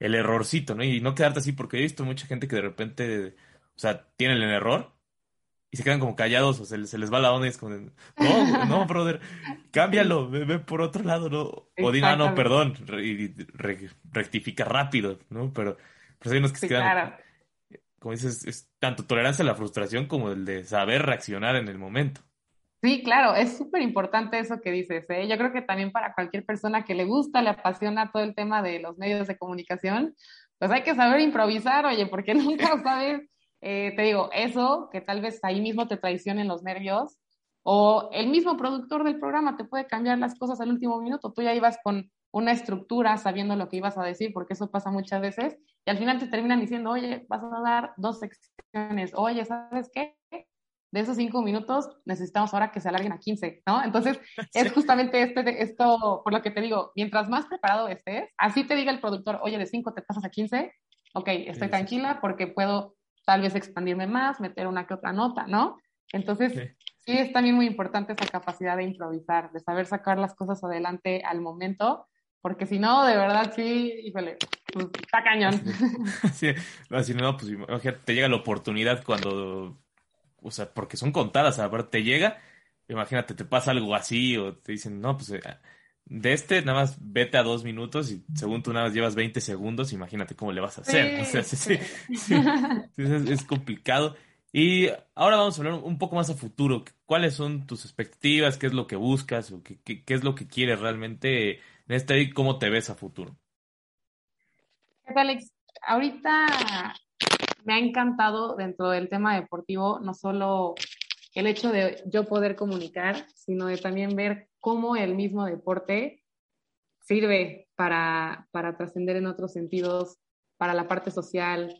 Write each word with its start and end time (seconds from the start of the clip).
el 0.00 0.14
errorcito, 0.14 0.74
¿no? 0.74 0.82
Y 0.84 1.02
no 1.02 1.14
quedarte 1.14 1.40
así, 1.40 1.52
porque 1.52 1.76
he 1.76 1.82
visto 1.82 2.06
mucha 2.06 2.26
gente 2.26 2.48
que 2.48 2.56
de 2.56 2.62
repente, 2.62 3.34
o 3.76 3.78
sea, 3.78 4.08
tienen 4.16 4.38
el 4.38 4.50
error 4.50 4.97
y 5.70 5.76
se 5.76 5.84
quedan 5.84 6.00
como 6.00 6.16
callados 6.16 6.60
o 6.60 6.64
se, 6.64 6.86
se, 6.86 6.98
les 6.98 7.12
va 7.12 7.18
la 7.18 7.32
onda 7.32 7.46
y 7.46 7.50
es 7.50 7.58
como, 7.58 7.76
no, 7.76 8.64
no, 8.66 8.86
brother, 8.86 9.20
cámbialo, 9.70 10.30
ve, 10.30 10.58
por 10.58 10.80
otro 10.80 11.04
lado, 11.04 11.28
¿no? 11.28 11.84
O 11.84 11.92
di, 11.92 12.00
ah, 12.02 12.16
no, 12.16 12.34
perdón, 12.34 12.74
y 13.02 13.32
rectifica 14.10 14.64
rápido, 14.64 15.18
¿no? 15.28 15.52
Pero, 15.52 15.76
pero 16.18 16.32
hay 16.32 16.38
unos 16.38 16.52
que 16.52 16.58
se 16.58 16.68
quedan, 16.68 17.16
como 17.98 18.12
dices, 18.12 18.46
es 18.46 18.70
tanto 18.78 19.04
tolerancia 19.04 19.42
a 19.42 19.46
la 19.46 19.54
frustración 19.54 20.06
como 20.06 20.30
el 20.30 20.44
de 20.44 20.64
saber 20.64 21.04
reaccionar 21.04 21.56
en 21.56 21.68
el 21.68 21.78
momento. 21.78 22.22
Sí, 22.80 23.02
claro, 23.02 23.34
es 23.34 23.58
súper 23.58 23.82
importante 23.82 24.38
eso 24.38 24.60
que 24.60 24.70
dices. 24.70 25.04
¿eh? 25.10 25.26
Yo 25.28 25.36
creo 25.36 25.52
que 25.52 25.62
también 25.62 25.90
para 25.90 26.14
cualquier 26.14 26.44
persona 26.44 26.84
que 26.84 26.94
le 26.94 27.04
gusta, 27.04 27.42
le 27.42 27.50
apasiona 27.50 28.12
todo 28.12 28.22
el 28.22 28.36
tema 28.36 28.62
de 28.62 28.78
los 28.78 28.96
medios 28.98 29.26
de 29.26 29.36
comunicación, 29.36 30.14
pues 30.58 30.70
hay 30.70 30.82
que 30.82 30.94
saber 30.94 31.20
improvisar, 31.20 31.86
oye, 31.86 32.06
porque 32.06 32.34
nunca 32.34 32.80
sabes 32.82 33.28
eh, 33.60 33.92
te 33.96 34.02
digo, 34.02 34.30
eso 34.32 34.88
que 34.92 35.00
tal 35.00 35.20
vez 35.20 35.40
ahí 35.42 35.60
mismo 35.60 35.86
te 35.88 35.96
traicionen 35.96 36.48
los 36.48 36.62
nervios, 36.62 37.18
o 37.62 38.08
el 38.12 38.28
mismo 38.28 38.56
productor 38.56 39.04
del 39.04 39.18
programa 39.18 39.56
te 39.56 39.64
puede 39.64 39.86
cambiar 39.86 40.18
las 40.18 40.38
cosas 40.38 40.60
al 40.60 40.70
último 40.70 41.00
minuto. 41.00 41.32
Tú 41.32 41.42
ya 41.42 41.54
ibas 41.54 41.78
con 41.82 42.10
una 42.30 42.52
estructura 42.52 43.16
sabiendo 43.16 43.56
lo 43.56 43.68
que 43.68 43.76
ibas 43.76 43.98
a 43.98 44.04
decir, 44.04 44.32
porque 44.32 44.54
eso 44.54 44.70
pasa 44.70 44.90
muchas 44.90 45.20
veces, 45.20 45.58
y 45.84 45.90
al 45.90 45.98
final 45.98 46.18
te 46.18 46.28
terminan 46.28 46.60
diciendo, 46.60 46.90
oye, 46.90 47.26
vas 47.28 47.42
a 47.42 47.60
dar 47.60 47.92
dos 47.96 48.20
secciones, 48.20 49.12
oye, 49.14 49.44
¿sabes 49.44 49.90
qué? 49.92 50.16
De 50.90 51.00
esos 51.00 51.16
cinco 51.16 51.42
minutos 51.42 51.88
necesitamos 52.06 52.54
ahora 52.54 52.70
que 52.70 52.80
se 52.80 52.88
alarguen 52.88 53.12
a 53.12 53.18
15, 53.18 53.62
¿no? 53.66 53.82
Entonces, 53.84 54.18
es 54.54 54.72
justamente 54.72 55.20
este, 55.20 55.62
esto, 55.62 56.22
por 56.24 56.32
lo 56.32 56.42
que 56.42 56.50
te 56.50 56.60
digo, 56.60 56.92
mientras 56.96 57.28
más 57.28 57.46
preparado 57.46 57.88
estés, 57.88 58.30
así 58.38 58.64
te 58.64 58.74
diga 58.74 58.92
el 58.92 59.00
productor, 59.00 59.40
oye, 59.42 59.58
de 59.58 59.66
cinco 59.66 59.92
te 59.92 60.02
pasas 60.02 60.24
a 60.24 60.30
15, 60.30 60.72
ok, 61.14 61.28
estoy 61.28 61.68
tranquila 61.68 62.20
porque 62.20 62.46
puedo 62.46 62.97
tal 63.24 63.42
vez 63.42 63.54
expandirme 63.54 64.06
más, 64.06 64.40
meter 64.40 64.66
una 64.66 64.86
que 64.86 64.94
otra 64.94 65.12
nota, 65.12 65.46
¿no? 65.46 65.78
Entonces, 66.12 66.52
sí. 66.52 67.12
es 67.12 67.32
también 67.32 67.54
muy 67.54 67.66
importante 67.66 68.14
esa 68.14 68.26
capacidad 68.26 68.76
de 68.76 68.84
improvisar, 68.84 69.52
de 69.52 69.60
saber 69.60 69.86
sacar 69.86 70.18
las 70.18 70.34
cosas 70.34 70.62
adelante 70.64 71.22
al 71.24 71.40
momento, 71.40 72.06
porque 72.40 72.66
si 72.66 72.78
no, 72.78 73.04
de 73.04 73.16
verdad, 73.16 73.52
sí, 73.54 73.92
híjole, 74.04 74.36
pues, 74.72 74.86
está 75.00 75.22
cañón. 75.22 75.60
Sí, 76.32 76.52
si 77.02 77.14
no, 77.14 77.36
pues 77.36 77.52
te 78.04 78.14
llega 78.14 78.28
la 78.28 78.36
oportunidad 78.36 79.04
cuando, 79.04 79.78
o 80.40 80.50
sea, 80.50 80.72
porque 80.72 80.96
son 80.96 81.12
contadas, 81.12 81.58
a 81.58 81.68
ver, 81.68 81.84
te 81.84 82.02
llega, 82.02 82.38
imagínate, 82.88 83.34
te 83.34 83.44
pasa 83.44 83.72
algo 83.72 83.94
así, 83.94 84.36
o 84.36 84.56
te 84.56 84.72
dicen, 84.72 85.00
no, 85.00 85.16
pues... 85.16 85.32
De 86.10 86.32
este, 86.32 86.62
nada 86.62 86.80
más 86.80 86.96
vete 87.00 87.36
a 87.36 87.42
dos 87.42 87.64
minutos 87.64 88.10
y 88.10 88.24
según 88.34 88.62
tú 88.62 88.72
nada 88.72 88.86
más 88.86 88.94
llevas 88.94 89.14
20 89.14 89.40
segundos, 89.42 89.92
imagínate 89.92 90.34
cómo 90.34 90.52
le 90.52 90.60
vas 90.62 90.78
a 90.78 90.80
hacer. 90.80 91.20
o 91.20 91.24
sea, 91.24 91.42
sí, 91.42 91.76
sí, 92.16 92.34
es, 92.96 93.44
complicado. 93.44 94.16
Y 94.50 94.88
ahora 95.14 95.36
vamos 95.36 95.58
a 95.58 95.60
hablar 95.60 95.80
un 95.82 95.98
poco 95.98 96.16
más 96.16 96.30
a 96.30 96.34
futuro. 96.34 96.82
¿Cuáles 97.04 97.34
son 97.34 97.66
tus 97.66 97.84
expectativas? 97.84 98.56
¿Qué 98.56 98.68
es 98.68 98.72
lo 98.72 98.86
que 98.86 98.96
buscas? 98.96 99.52
¿O 99.52 99.62
qué, 99.62 99.78
qué, 99.82 100.14
es 100.14 100.24
lo 100.24 100.34
que 100.34 100.46
quieres 100.46 100.80
realmente 100.80 101.56
en 101.56 101.60
este 101.88 102.18
y 102.20 102.30
cómo 102.30 102.58
te 102.58 102.70
ves 102.70 102.88
a 102.88 102.94
futuro? 102.94 103.36
Alex, 105.14 105.52
ahorita 105.86 106.46
me 107.64 107.74
ha 107.74 107.78
encantado 107.78 108.56
dentro 108.56 108.88
del 108.90 109.10
tema 109.10 109.34
deportivo 109.34 110.00
no 110.00 110.14
solo 110.14 110.74
el 111.34 111.46
hecho 111.46 111.70
de 111.70 112.02
yo 112.06 112.24
poder 112.24 112.56
comunicar, 112.56 113.26
sino 113.34 113.66
de 113.66 113.76
también 113.76 114.16
ver 114.16 114.47
cómo 114.60 114.96
el 114.96 115.14
mismo 115.14 115.44
deporte 115.44 116.22
sirve 117.00 117.68
para, 117.74 118.48
para 118.50 118.76
trascender 118.76 119.16
en 119.16 119.26
otros 119.26 119.52
sentidos, 119.52 120.18
para 120.58 120.74
la 120.74 120.88
parte 120.88 121.10
social, 121.10 121.74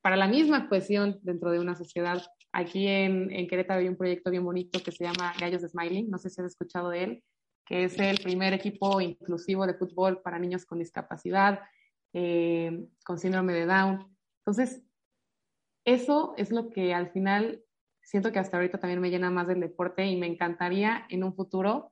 para 0.00 0.16
la 0.16 0.28
misma 0.28 0.68
cohesión 0.68 1.18
dentro 1.22 1.50
de 1.50 1.58
una 1.58 1.74
sociedad. 1.74 2.22
Aquí 2.52 2.86
en, 2.86 3.30
en 3.30 3.46
Querétaro 3.48 3.80
hay 3.80 3.88
un 3.88 3.96
proyecto 3.96 4.30
bien 4.30 4.44
bonito 4.44 4.82
que 4.82 4.92
se 4.92 5.04
llama 5.04 5.34
Gallos 5.38 5.62
de 5.62 5.68
Smiling, 5.68 6.10
no 6.10 6.18
sé 6.18 6.30
si 6.30 6.40
has 6.40 6.48
escuchado 6.48 6.90
de 6.90 7.04
él, 7.04 7.24
que 7.66 7.84
es 7.84 7.98
el 7.98 8.18
primer 8.18 8.52
equipo 8.52 9.00
inclusivo 9.00 9.66
de 9.66 9.74
fútbol 9.74 10.22
para 10.22 10.38
niños 10.38 10.66
con 10.66 10.78
discapacidad, 10.78 11.60
eh, 12.12 12.86
con 13.04 13.18
síndrome 13.18 13.52
de 13.52 13.66
Down. 13.66 14.16
Entonces, 14.40 14.82
eso 15.84 16.34
es 16.36 16.50
lo 16.50 16.70
que 16.70 16.94
al 16.94 17.10
final 17.10 17.62
siento 18.02 18.32
que 18.32 18.38
hasta 18.38 18.56
ahorita 18.56 18.78
también 18.78 19.00
me 19.00 19.10
llena 19.10 19.30
más 19.30 19.46
del 19.46 19.60
deporte 19.60 20.06
y 20.06 20.16
me 20.16 20.26
encantaría 20.26 21.06
en 21.08 21.24
un 21.24 21.34
futuro 21.34 21.91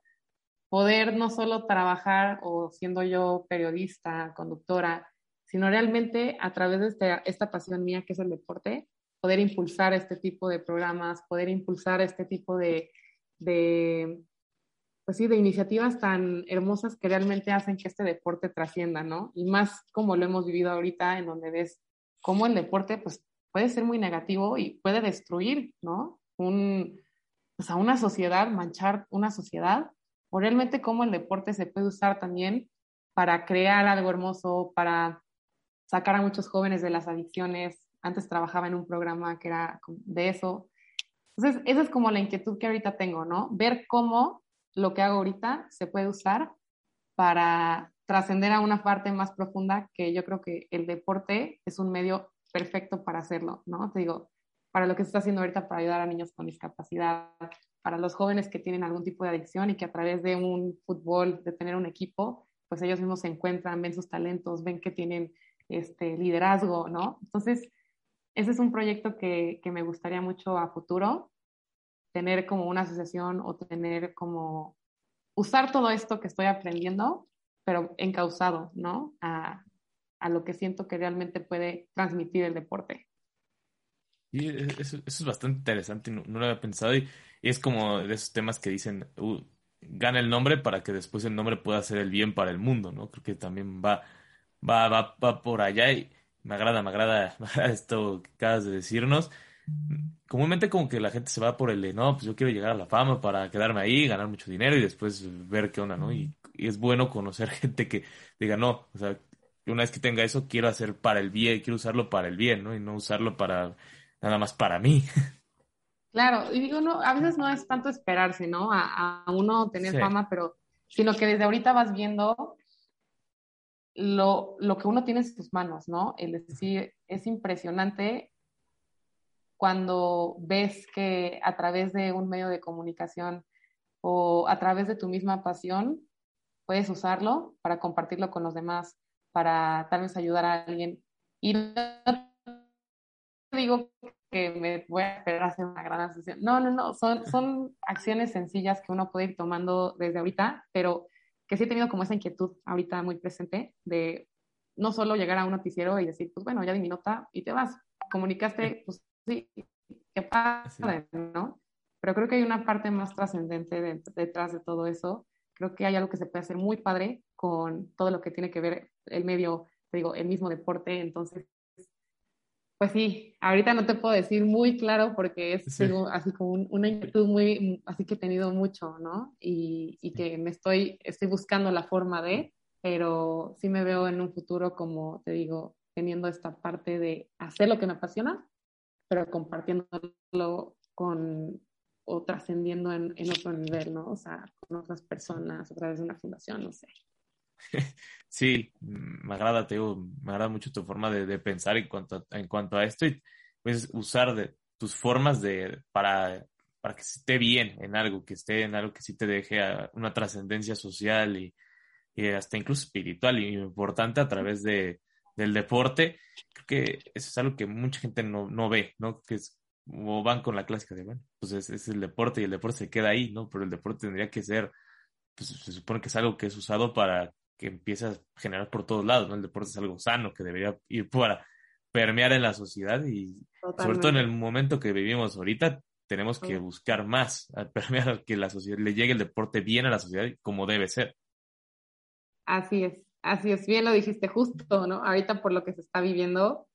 poder 0.71 1.17
no 1.17 1.29
solo 1.29 1.65
trabajar 1.65 2.39
o 2.43 2.71
siendo 2.71 3.03
yo 3.03 3.45
periodista, 3.49 4.33
conductora, 4.37 5.05
sino 5.45 5.69
realmente 5.69 6.37
a 6.39 6.53
través 6.53 6.79
de 6.79 6.87
este, 6.87 7.21
esta 7.25 7.51
pasión 7.51 7.83
mía 7.83 8.05
que 8.07 8.13
es 8.13 8.19
el 8.19 8.29
deporte, 8.29 8.87
poder 9.21 9.39
impulsar 9.39 9.93
este 9.93 10.15
tipo 10.15 10.47
de 10.47 10.59
programas, 10.59 11.23
poder 11.27 11.49
impulsar 11.49 11.99
este 11.99 12.23
tipo 12.23 12.57
de, 12.57 12.89
pues 15.05 15.17
sí, 15.17 15.27
de 15.27 15.35
iniciativas 15.35 15.99
tan 15.99 16.45
hermosas 16.47 16.95
que 16.95 17.09
realmente 17.09 17.51
hacen 17.51 17.75
que 17.75 17.89
este 17.89 18.05
deporte 18.05 18.47
trascienda, 18.47 19.03
¿no? 19.03 19.33
Y 19.35 19.43
más 19.43 19.83
como 19.91 20.15
lo 20.15 20.23
hemos 20.23 20.45
vivido 20.45 20.71
ahorita, 20.71 21.19
en 21.19 21.25
donde 21.25 21.51
ves 21.51 21.81
cómo 22.21 22.45
el 22.45 22.55
deporte, 22.55 22.97
pues 22.97 23.21
puede 23.51 23.67
ser 23.67 23.83
muy 23.83 23.99
negativo 23.99 24.57
y 24.57 24.79
puede 24.81 25.01
destruir, 25.01 25.73
¿no? 25.81 26.21
Un, 26.37 26.97
pues 27.57 27.69
una 27.71 27.97
sociedad, 27.97 28.49
manchar 28.49 29.05
una 29.09 29.31
sociedad, 29.31 29.91
o 30.31 30.39
realmente 30.39 30.81
cómo 30.81 31.03
el 31.03 31.11
deporte 31.11 31.53
se 31.53 31.67
puede 31.67 31.87
usar 31.87 32.19
también 32.19 32.69
para 33.13 33.45
crear 33.45 33.85
algo 33.85 34.09
hermoso, 34.09 34.71
para 34.75 35.21
sacar 35.85 36.15
a 36.15 36.21
muchos 36.21 36.47
jóvenes 36.47 36.81
de 36.81 36.89
las 36.89 37.07
adicciones. 37.07 37.87
Antes 38.01 38.29
trabajaba 38.29 38.67
en 38.67 38.75
un 38.75 38.87
programa 38.87 39.37
que 39.37 39.49
era 39.49 39.79
de 39.87 40.29
eso. 40.29 40.69
Entonces, 41.37 41.61
esa 41.65 41.81
es 41.81 41.89
como 41.89 42.09
la 42.11 42.19
inquietud 42.19 42.57
que 42.57 42.67
ahorita 42.67 42.97
tengo, 42.97 43.25
¿no? 43.25 43.49
Ver 43.51 43.85
cómo 43.87 44.41
lo 44.73 44.93
que 44.93 45.01
hago 45.01 45.17
ahorita 45.17 45.67
se 45.69 45.87
puede 45.87 46.07
usar 46.07 46.53
para 47.15 47.93
trascender 48.05 48.53
a 48.53 48.61
una 48.61 48.83
parte 48.83 49.11
más 49.11 49.31
profunda 49.31 49.89
que 49.93 50.13
yo 50.13 50.23
creo 50.23 50.41
que 50.41 50.67
el 50.71 50.87
deporte 50.87 51.61
es 51.65 51.77
un 51.77 51.91
medio 51.91 52.31
perfecto 52.53 53.03
para 53.03 53.19
hacerlo, 53.19 53.63
¿no? 53.65 53.91
Te 53.91 53.99
digo, 53.99 54.31
para 54.71 54.85
lo 54.85 54.95
que 54.95 55.03
se 55.03 55.09
está 55.09 55.19
haciendo 55.19 55.41
ahorita 55.41 55.67
para 55.67 55.81
ayudar 55.81 56.01
a 56.01 56.05
niños 56.05 56.31
con 56.33 56.45
discapacidad, 56.45 57.31
para 57.81 57.97
los 57.97 58.15
jóvenes 58.15 58.47
que 58.47 58.59
tienen 58.59 58.83
algún 58.83 59.03
tipo 59.03 59.23
de 59.23 59.31
adicción 59.31 59.69
y 59.69 59.75
que 59.75 59.85
a 59.85 59.91
través 59.91 60.21
de 60.23 60.35
un 60.35 60.77
fútbol, 60.85 61.43
de 61.43 61.51
tener 61.51 61.75
un 61.75 61.85
equipo, 61.85 62.47
pues 62.67 62.81
ellos 62.81 62.99
mismos 62.99 63.21
se 63.21 63.27
encuentran, 63.27 63.81
ven 63.81 63.93
sus 63.93 64.09
talentos, 64.09 64.63
ven 64.63 64.79
que 64.79 64.91
tienen 64.91 65.33
este 65.67 66.17
liderazgo, 66.17 66.87
¿no? 66.89 67.19
Entonces, 67.21 67.69
ese 68.35 68.51
es 68.51 68.59
un 68.59 68.71
proyecto 68.71 69.17
que, 69.17 69.59
que 69.63 69.71
me 69.71 69.81
gustaría 69.81 70.21
mucho 70.21 70.57
a 70.57 70.71
futuro, 70.71 71.31
tener 72.13 72.45
como 72.45 72.67
una 72.67 72.81
asociación 72.81 73.41
o 73.41 73.55
tener 73.55 74.13
como 74.13 74.77
usar 75.35 75.71
todo 75.71 75.89
esto 75.89 76.19
que 76.19 76.27
estoy 76.27 76.45
aprendiendo, 76.45 77.27
pero 77.65 77.93
encausado, 77.97 78.71
¿no? 78.73 79.15
A, 79.21 79.63
a 80.19 80.29
lo 80.29 80.43
que 80.43 80.53
siento 80.53 80.87
que 80.87 80.97
realmente 80.97 81.39
puede 81.39 81.89
transmitir 81.93 82.43
el 82.43 82.53
deporte. 82.53 83.07
Y 84.31 84.47
eso, 84.79 84.97
es 85.05 85.25
bastante 85.25 85.59
interesante, 85.59 86.09
no, 86.09 86.23
lo 86.23 86.45
había 86.45 86.61
pensado 86.61 86.95
y, 86.95 87.07
es 87.49 87.59
como 87.59 87.99
de 87.99 88.13
esos 88.13 88.33
temas 88.33 88.59
que 88.59 88.69
dicen, 88.69 89.07
uh, 89.17 89.41
gana 89.81 90.19
el 90.19 90.29
nombre 90.29 90.57
para 90.57 90.83
que 90.83 90.93
después 90.93 91.25
el 91.25 91.35
nombre 91.35 91.57
pueda 91.57 91.79
hacer 91.79 91.97
el 91.97 92.09
bien 92.09 92.33
para 92.35 92.51
el 92.51 92.59
mundo, 92.59 92.91
¿no? 92.91 93.09
Creo 93.11 93.23
que 93.23 93.35
también 93.35 93.81
va, 93.83 94.03
va, 94.67 94.87
va, 94.89 95.15
va 95.23 95.41
por 95.43 95.61
allá 95.61 95.91
y 95.91 96.11
me 96.43 96.55
agrada, 96.55 96.81
me 96.83 96.89
agrada, 96.89 97.35
me 97.39 97.45
agrada 97.47 97.71
esto 97.73 98.21
que 98.23 98.31
acabas 98.31 98.65
de 98.65 98.71
decirnos. 98.71 99.31
Comúnmente 100.27 100.69
como 100.69 100.87
que 100.87 100.99
la 101.01 101.11
gente 101.11 101.29
se 101.29 101.41
va 101.41 101.57
por 101.57 101.71
el 101.71 101.81
de, 101.81 101.93
no, 101.93 102.13
pues 102.15 102.25
yo 102.25 102.35
quiero 102.35 102.51
llegar 102.53 102.71
a 102.71 102.73
la 102.73 102.85
fama 102.87 103.19
para 103.19 103.51
quedarme 103.51 103.81
ahí, 103.81 104.07
ganar 104.07 104.27
mucho 104.27 104.49
dinero 104.49 104.77
y 104.77 104.81
después 104.81 105.23
ver 105.49 105.71
qué 105.71 105.81
onda, 105.81 105.97
¿no? 105.97 106.11
Y, 106.13 106.33
y 106.53 106.67
es 106.67 106.77
bueno 106.79 107.09
conocer 107.09 107.49
gente 107.51 107.87
que 107.87 108.03
diga, 108.39 108.55
no, 108.57 108.87
o 108.93 108.97
sea, 108.97 109.19
una 109.65 109.83
vez 109.83 109.91
que 109.91 109.99
tenga 109.99 110.23
eso, 110.23 110.47
quiero 110.47 110.67
hacer 110.69 110.97
para 110.99 111.19
el 111.19 111.29
bien, 111.31 111.59
quiero 111.61 111.75
usarlo 111.75 112.09
para 112.09 112.27
el 112.29 112.37
bien, 112.37 112.63
¿no? 112.63 112.75
Y 112.75 112.79
no 112.79 112.95
usarlo 112.95 113.35
para 113.37 113.75
nada 114.21 114.37
más 114.37 114.53
para 114.53 114.79
mí. 114.79 115.03
Claro, 116.11 116.53
y 116.53 116.59
digo, 116.59 116.81
no, 116.81 117.01
a 117.01 117.13
veces 117.13 117.37
no 117.37 117.47
es 117.47 117.65
tanto 117.67 117.89
esperarse, 117.89 118.47
¿no? 118.47 118.69
A, 118.71 119.23
uno 119.27 119.69
tener 119.69 119.97
fama, 119.97 120.27
pero 120.29 120.57
sino 120.87 121.13
que 121.13 121.25
desde 121.25 121.45
ahorita 121.45 121.71
vas 121.71 121.93
viendo 121.93 122.57
lo, 123.95 124.57
lo, 124.59 124.77
que 124.77 124.87
uno 124.89 125.05
tiene 125.05 125.21
en 125.21 125.25
sus 125.25 125.53
manos, 125.53 125.87
¿no? 125.87 126.15
Es 126.17 126.47
decir, 126.47 126.93
es 127.07 127.27
impresionante 127.27 128.31
cuando 129.55 130.35
ves 130.39 130.85
que 130.93 131.39
a 131.43 131.55
través 131.55 131.93
de 131.93 132.11
un 132.11 132.27
medio 132.27 132.49
de 132.49 132.59
comunicación 132.59 133.45
o 134.01 134.47
a 134.49 134.59
través 134.59 134.87
de 134.87 134.95
tu 134.95 135.07
misma 135.07 135.43
pasión 135.43 136.01
puedes 136.65 136.89
usarlo 136.89 137.55
para 137.61 137.79
compartirlo 137.79 138.31
con 138.31 138.43
los 138.43 138.53
demás, 138.53 138.97
para 139.31 139.87
tal 139.89 140.01
vez 140.01 140.17
ayudar 140.17 140.45
a 140.45 140.63
alguien. 140.63 141.01
Y 141.39 141.53
no 141.53 141.71
digo 143.51 143.91
que 144.31 144.49
me 144.51 144.85
voy 144.87 145.03
a 145.03 145.17
esperar 145.17 145.43
a 145.43 145.47
hacer 145.47 145.65
una 145.65 145.83
gran 145.83 145.99
asociación. 146.01 146.43
No, 146.43 146.59
no, 146.59 146.71
no, 146.71 146.93
son, 146.93 147.25
son 147.25 147.75
acciones 147.81 148.31
sencillas 148.31 148.81
que 148.81 148.91
uno 148.91 149.11
puede 149.11 149.27
ir 149.27 149.35
tomando 149.35 149.95
desde 149.99 150.19
ahorita, 150.19 150.65
pero 150.71 151.07
que 151.47 151.57
sí 151.57 151.65
he 151.65 151.67
tenido 151.67 151.89
como 151.89 152.03
esa 152.03 152.13
inquietud 152.13 152.55
ahorita 152.65 153.03
muy 153.03 153.17
presente 153.17 153.75
de 153.83 154.29
no 154.77 154.93
solo 154.93 155.15
llegar 155.15 155.37
a 155.37 155.45
un 155.45 155.51
noticiero 155.51 155.99
y 155.99 156.05
decir, 156.05 156.31
pues 156.33 156.45
bueno, 156.45 156.63
ya 156.63 156.71
di 156.71 156.79
mi 156.79 156.87
nota 156.87 157.27
y 157.33 157.43
te 157.43 157.51
vas. 157.51 157.77
Comunicaste, 158.09 158.83
pues 158.85 159.03
sí, 159.27 159.49
qué 160.15 160.21
padre, 160.21 161.07
¿no? 161.11 161.59
Pero 161.99 162.15
creo 162.15 162.27
que 162.27 162.35
hay 162.35 162.43
una 162.43 162.65
parte 162.65 162.89
más 162.89 163.13
trascendente 163.15 164.01
detrás 164.15 164.53
de 164.53 164.61
todo 164.61 164.87
eso. 164.87 165.27
Creo 165.53 165.75
que 165.75 165.85
hay 165.85 165.95
algo 165.95 166.09
que 166.09 166.17
se 166.17 166.25
puede 166.25 166.43
hacer 166.43 166.57
muy 166.57 166.77
padre 166.77 167.21
con 167.35 167.93
todo 167.95 168.11
lo 168.11 168.21
que 168.21 168.31
tiene 168.31 168.49
que 168.49 168.61
ver 168.61 168.91
el 169.07 169.25
medio, 169.25 169.67
te 169.91 169.97
digo, 169.97 170.15
el 170.15 170.27
mismo 170.27 170.49
deporte. 170.49 170.99
Entonces, 170.99 171.45
pues 172.81 172.93
sí, 172.93 173.37
ahorita 173.41 173.75
no 173.75 173.85
te 173.85 173.93
puedo 173.93 174.15
decir 174.15 174.43
muy 174.43 174.75
claro 174.75 175.13
porque 175.15 175.53
es 175.53 175.67
así 176.11 176.31
como 176.31 176.53
una 176.53 176.87
inquietud 176.87 177.27
muy, 177.27 177.83
así 177.85 178.05
que 178.05 178.15
he 178.15 178.17
tenido 178.17 178.49
mucho, 178.49 178.97
¿no? 178.97 179.35
Y, 179.39 179.99
y, 180.01 180.13
que 180.13 180.39
me 180.39 180.49
estoy, 180.49 180.97
estoy 181.03 181.27
buscando 181.27 181.69
la 181.69 181.83
forma 181.83 182.23
de, 182.23 182.55
pero 182.81 183.53
sí 183.59 183.69
me 183.69 183.83
veo 183.83 184.07
en 184.07 184.19
un 184.19 184.33
futuro 184.33 184.75
como, 184.75 185.21
te 185.23 185.29
digo, 185.29 185.75
teniendo 185.93 186.27
esta 186.27 186.55
parte 186.59 186.97
de 186.97 187.29
hacer 187.37 187.69
lo 187.69 187.77
que 187.77 187.85
me 187.85 187.93
apasiona, 187.93 188.49
pero 189.07 189.29
compartiéndolo 189.29 190.75
con 190.95 191.61
o 192.05 192.23
trascendiendo 192.23 192.91
en, 192.93 193.13
en 193.15 193.29
otro 193.29 193.53
nivel, 193.53 193.93
¿no? 193.93 194.07
O 194.07 194.15
sea, 194.15 194.43
con 194.59 194.77
otras 194.77 195.03
personas 195.03 195.71
a 195.71 195.75
través 195.75 195.99
de 195.99 196.05
una 196.05 196.15
fundación, 196.15 196.63
no 196.63 196.71
sé. 196.71 196.87
Sí, 198.33 198.71
me 198.79 199.35
agrada, 199.35 199.67
te 199.67 199.75
digo, 199.75 200.07
me 200.23 200.31
agrada 200.31 200.47
mucho 200.47 200.71
tu 200.71 200.85
forma 200.85 201.11
de, 201.11 201.37
pensar 201.39 201.75
en 201.75 201.89
cuanto, 201.89 202.15
a, 202.15 202.37
en 202.37 202.47
cuanto 202.47 202.77
a 202.77 202.85
esto 202.85 203.05
y 203.05 203.21
pues 203.61 203.89
usar 203.91 204.33
de, 204.33 204.55
tus 204.81 204.95
formas 204.95 205.43
de, 205.43 205.83
para, 205.91 206.43
para 206.81 206.95
que 206.95 207.03
esté 207.03 207.37
bien 207.37 207.77
en 207.83 207.95
algo, 207.95 208.25
que 208.25 208.33
esté 208.33 208.63
en 208.63 208.73
algo 208.73 208.91
que 208.91 209.03
sí 209.03 209.15
te 209.15 209.27
deje 209.27 209.59
una 209.93 210.11
trascendencia 210.11 210.73
social 210.75 211.37
y, 211.37 211.53
hasta 212.35 212.57
incluso 212.57 212.85
espiritual 212.85 213.37
y 213.37 213.49
importante 213.53 214.21
a 214.21 214.27
través 214.27 214.63
de, 214.63 214.99
del 215.35 215.53
deporte. 215.53 216.19
Creo 216.51 216.65
que 216.65 216.83
eso 217.13 217.29
es 217.29 217.37
algo 217.37 217.55
que 217.55 217.67
mucha 217.67 217.99
gente 217.99 218.23
no, 218.23 218.49
no 218.49 218.69
ve, 218.69 218.95
¿no? 218.97 219.21
Que 219.21 219.35
es, 219.35 219.55
o 219.85 220.23
van 220.23 220.41
con 220.41 220.55
la 220.55 220.65
clásica 220.65 220.95
de, 220.95 221.03
bueno, 221.03 221.21
pues 221.39 221.51
es, 221.51 221.69
es, 221.69 221.87
el 221.87 222.01
deporte 222.01 222.41
y 222.41 222.45
el 222.45 222.51
deporte 222.51 222.79
se 222.79 222.89
queda 222.89 223.09
ahí, 223.09 223.31
¿no? 223.31 223.49
Pero 223.49 223.63
el 223.63 223.69
deporte 223.69 224.07
tendría 224.07 224.31
que 224.31 224.41
ser, 224.41 224.71
pues 225.35 225.49
se 225.49 225.71
supone 225.71 226.01
que 226.01 226.07
es 226.07 226.15
algo 226.15 226.37
que 226.37 226.47
es 226.47 226.57
usado 226.57 226.91
para 226.91 227.31
que 227.61 227.67
empieza 227.67 228.09
a 228.09 228.17
generar 228.35 228.71
por 228.71 228.87
todos 228.87 229.05
lados, 229.05 229.29
¿no? 229.29 229.35
El 229.35 229.43
deporte 229.43 229.69
es 229.69 229.77
algo 229.77 229.99
sano 229.99 230.33
que 230.33 230.43
debería 230.43 230.75
ir 230.89 231.07
para 231.11 231.45
permear 231.91 232.33
en 232.33 232.41
la 232.41 232.55
sociedad 232.55 233.05
y 233.05 233.37
sobre 233.77 233.99
todo 233.99 234.09
en 234.09 234.17
el 234.17 234.29
momento 234.29 234.79
que 234.79 234.91
vivimos 234.91 235.37
ahorita, 235.37 235.79
tenemos 236.07 236.39
que 236.39 236.57
buscar 236.57 237.05
más, 237.05 237.53
permear 237.73 238.23
que 238.25 238.35
la 238.35 238.49
sociedad 238.49 238.79
le 238.79 238.95
llegue 238.95 239.11
el 239.11 239.19
deporte 239.19 239.61
bien 239.61 239.85
a 239.85 239.91
la 239.91 239.99
sociedad 239.99 240.27
como 240.41 240.65
debe 240.65 240.87
ser. 240.87 241.15
Así 242.47 242.83
es, 242.83 242.99
así 243.21 243.51
es, 243.51 243.67
bien 243.67 243.85
lo 243.85 243.91
dijiste 243.91 244.27
justo, 244.27 244.87
¿no? 244.87 245.05
Ahorita 245.05 245.43
por 245.43 245.53
lo 245.53 245.63
que 245.63 245.73
se 245.73 245.81
está 245.81 246.01
viviendo, 246.01 246.67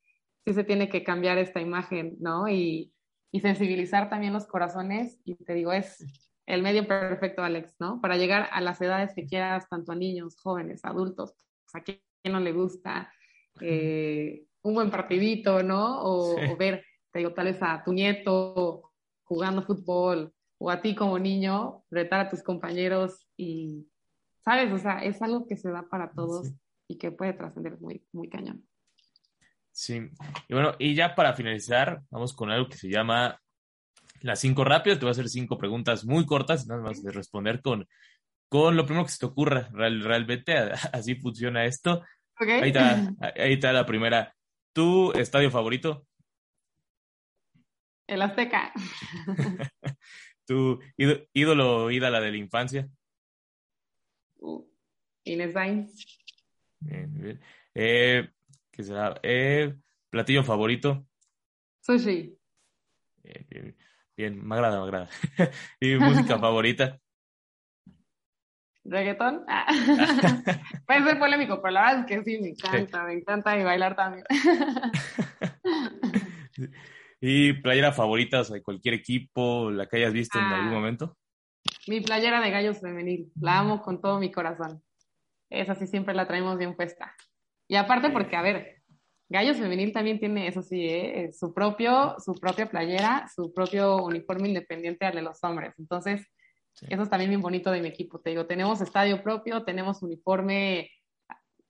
sí 0.44 0.55
se 0.55 0.62
tiene 0.62 0.88
que 0.88 1.03
cambiar 1.03 1.38
esta 1.38 1.61
imagen, 1.61 2.14
¿no? 2.20 2.49
Y, 2.49 2.92
y 3.33 3.40
sensibilizar 3.40 4.09
también 4.09 4.33
los 4.33 4.46
corazones, 4.46 5.18
y 5.25 5.35
te 5.35 5.55
digo, 5.55 5.72
es 5.72 5.99
el 6.46 6.62
medio 6.62 6.87
perfecto, 6.87 7.42
Alex, 7.42 7.74
¿no? 7.80 8.00
Para 8.00 8.16
llegar 8.16 8.48
a 8.52 8.61
las 8.61 8.80
edades 8.80 9.12
que 9.14 9.26
quieras, 9.26 9.68
tanto 9.68 9.92
a 9.92 9.96
niños, 9.96 10.37
jóvenes, 10.37 10.85
adultos, 10.85 11.35
pues, 11.64 11.74
a 11.74 11.82
quién 11.82 12.00
no 12.24 12.40
le 12.40 12.52
gusta 12.52 13.12
eh, 13.61 14.44
un 14.62 14.74
buen 14.74 14.90
partidito, 14.90 15.62
¿no? 15.62 16.02
O, 16.02 16.56
ver, 16.56 16.85
te 17.12 17.18
digo, 17.20 17.32
tal 17.32 17.46
vez 17.46 17.59
a 17.61 17.82
tu 17.85 17.92
nieto 17.92 18.92
jugando 19.24 19.62
fútbol 19.62 20.32
o 20.59 20.70
a 20.70 20.80
ti 20.80 20.94
como 20.94 21.18
niño, 21.18 21.85
retar 21.90 22.20
a 22.20 22.28
tus 22.28 22.42
compañeros 22.42 23.26
y, 23.37 23.88
¿sabes? 24.44 24.72
O 24.72 24.78
sea, 24.78 25.04
es 25.04 25.20
algo 25.22 25.46
que 25.46 25.56
se 25.56 25.70
da 25.70 25.82
para 25.88 26.12
todos 26.12 26.52
y 26.88 26.96
que 26.96 27.11
puede 27.11 27.32
trascender 27.32 27.78
muy, 27.80 28.04
muy 28.12 28.28
cañón. 28.28 28.66
Sí, 29.72 30.11
y 30.48 30.54
bueno, 30.54 30.72
y 30.78 30.94
ya 30.94 31.14
para 31.14 31.35
finalizar, 31.35 32.02
vamos 32.11 32.32
con 32.32 32.50
algo 32.50 32.68
que 32.68 32.78
se 32.78 32.88
llama 32.88 33.38
las 34.20 34.40
cinco 34.40 34.64
rápido, 34.64 34.96
te 34.96 35.05
voy 35.05 35.11
a 35.11 35.12
hacer 35.12 35.29
cinco 35.29 35.59
preguntas 35.59 36.05
muy 36.05 36.26
cortas, 36.26 36.66
nada 36.66 36.83
más 36.83 37.02
de 37.02 37.12
responder 37.12 37.61
con, 37.61 37.87
con 38.48 38.76
lo 38.76 38.85
primero 38.85 39.05
que 39.05 39.12
se 39.12 39.18
te 39.18 39.26
ocurra. 39.26 39.68
Real, 39.72 40.02
realmente 40.02 40.55
así 40.92 41.14
funciona 41.16 41.64
esto. 41.64 42.02
Ahí, 42.38 42.68
está, 42.68 43.14
ahí 43.37 43.55
está 43.55 43.72
la 43.72 43.87
primera. 43.87 44.35
¿Tu 44.72 45.12
estadio 45.12 45.50
favorito? 45.50 46.07
El 48.07 48.22
Azteca. 48.22 48.72
¿Tu 50.46 50.79
ídolo 51.33 51.85
o 51.85 51.90
ídola 51.90 52.20
de 52.20 52.31
la 52.31 52.37
infancia? 52.37 52.88
Uh, 54.38 54.64
Inés 55.24 55.52
Bien, 56.79 57.12
bien. 57.12 57.40
Eh, 57.74 58.29
¿Qué 58.70 58.83
será? 58.85 59.18
Eh, 59.22 59.74
¿Platillo 60.09 60.44
favorito? 60.44 61.07
Sushi. 61.81 62.38
Bien, 63.22 63.46
bien. 63.48 63.76
Bien, 64.16 64.46
me 64.46 64.55
agrada, 64.55 64.79
me 64.79 64.85
agrada. 64.85 65.09
¿Y 65.81 65.96
música 65.96 66.38
favorita? 66.40 66.98
¿Reggaetón? 68.85 69.44
Ah. 69.48 69.66
Puede 70.87 71.05
ser 71.05 71.18
polémico, 71.18 71.61
pero 71.61 71.72
la 71.72 71.81
verdad 71.83 72.00
es 72.00 72.07
que 72.07 72.24
sí, 72.24 72.40
me 72.40 72.48
encanta, 72.50 73.05
me 73.05 73.14
encanta 73.14 73.59
y 73.59 73.64
bailar 73.64 73.96
también. 73.96 74.24
¿Y 77.20 77.55
playera 77.55 77.92
favorita, 77.92 78.40
o 78.40 78.44
sea, 78.44 78.62
cualquier 78.62 78.94
equipo, 78.94 79.70
la 79.70 79.87
que 79.87 79.96
hayas 79.96 80.12
visto 80.12 80.38
en 80.38 80.44
algún 80.44 80.68
ah. 80.68 80.74
momento? 80.74 81.16
Mi 81.88 82.00
playera 82.00 82.40
de 82.40 82.50
gallos 82.50 82.81
femenil, 82.81 83.33
la 83.40 83.59
amo 83.59 83.83
con 83.83 84.00
todo 84.00 84.18
mi 84.18 84.31
corazón. 84.31 84.83
Esa 85.50 85.74
sí 85.74 85.87
siempre 85.87 86.14
la 86.14 86.26
traemos 86.26 86.57
bien 86.57 86.76
puesta. 86.76 87.14
Y 87.68 87.76
aparte 87.76 88.11
porque, 88.11 88.37
a 88.37 88.42
ver, 88.42 88.75
Gallos 89.28 89.56
Femenil 89.56 89.92
también 89.92 90.20
tiene, 90.20 90.46
eso 90.46 90.62
sí, 90.62 90.86
¿eh? 90.88 91.30
su, 91.32 91.52
propio, 91.52 92.16
su 92.24 92.34
propia 92.34 92.66
playera, 92.66 93.28
su 93.34 93.52
propio 93.52 94.04
uniforme 94.04 94.48
independiente 94.48 95.04
al 95.04 95.14
de 95.14 95.22
los 95.22 95.42
hombres. 95.42 95.74
Entonces, 95.78 96.26
eso 96.88 97.02
es 97.02 97.10
también 97.10 97.30
bien 97.30 97.40
bonito 97.40 97.70
de 97.70 97.80
mi 97.80 97.88
equipo. 97.88 98.20
Te 98.20 98.30
digo, 98.30 98.46
tenemos 98.46 98.80
estadio 98.80 99.22
propio, 99.22 99.64
tenemos 99.64 100.02
uniforme 100.02 100.90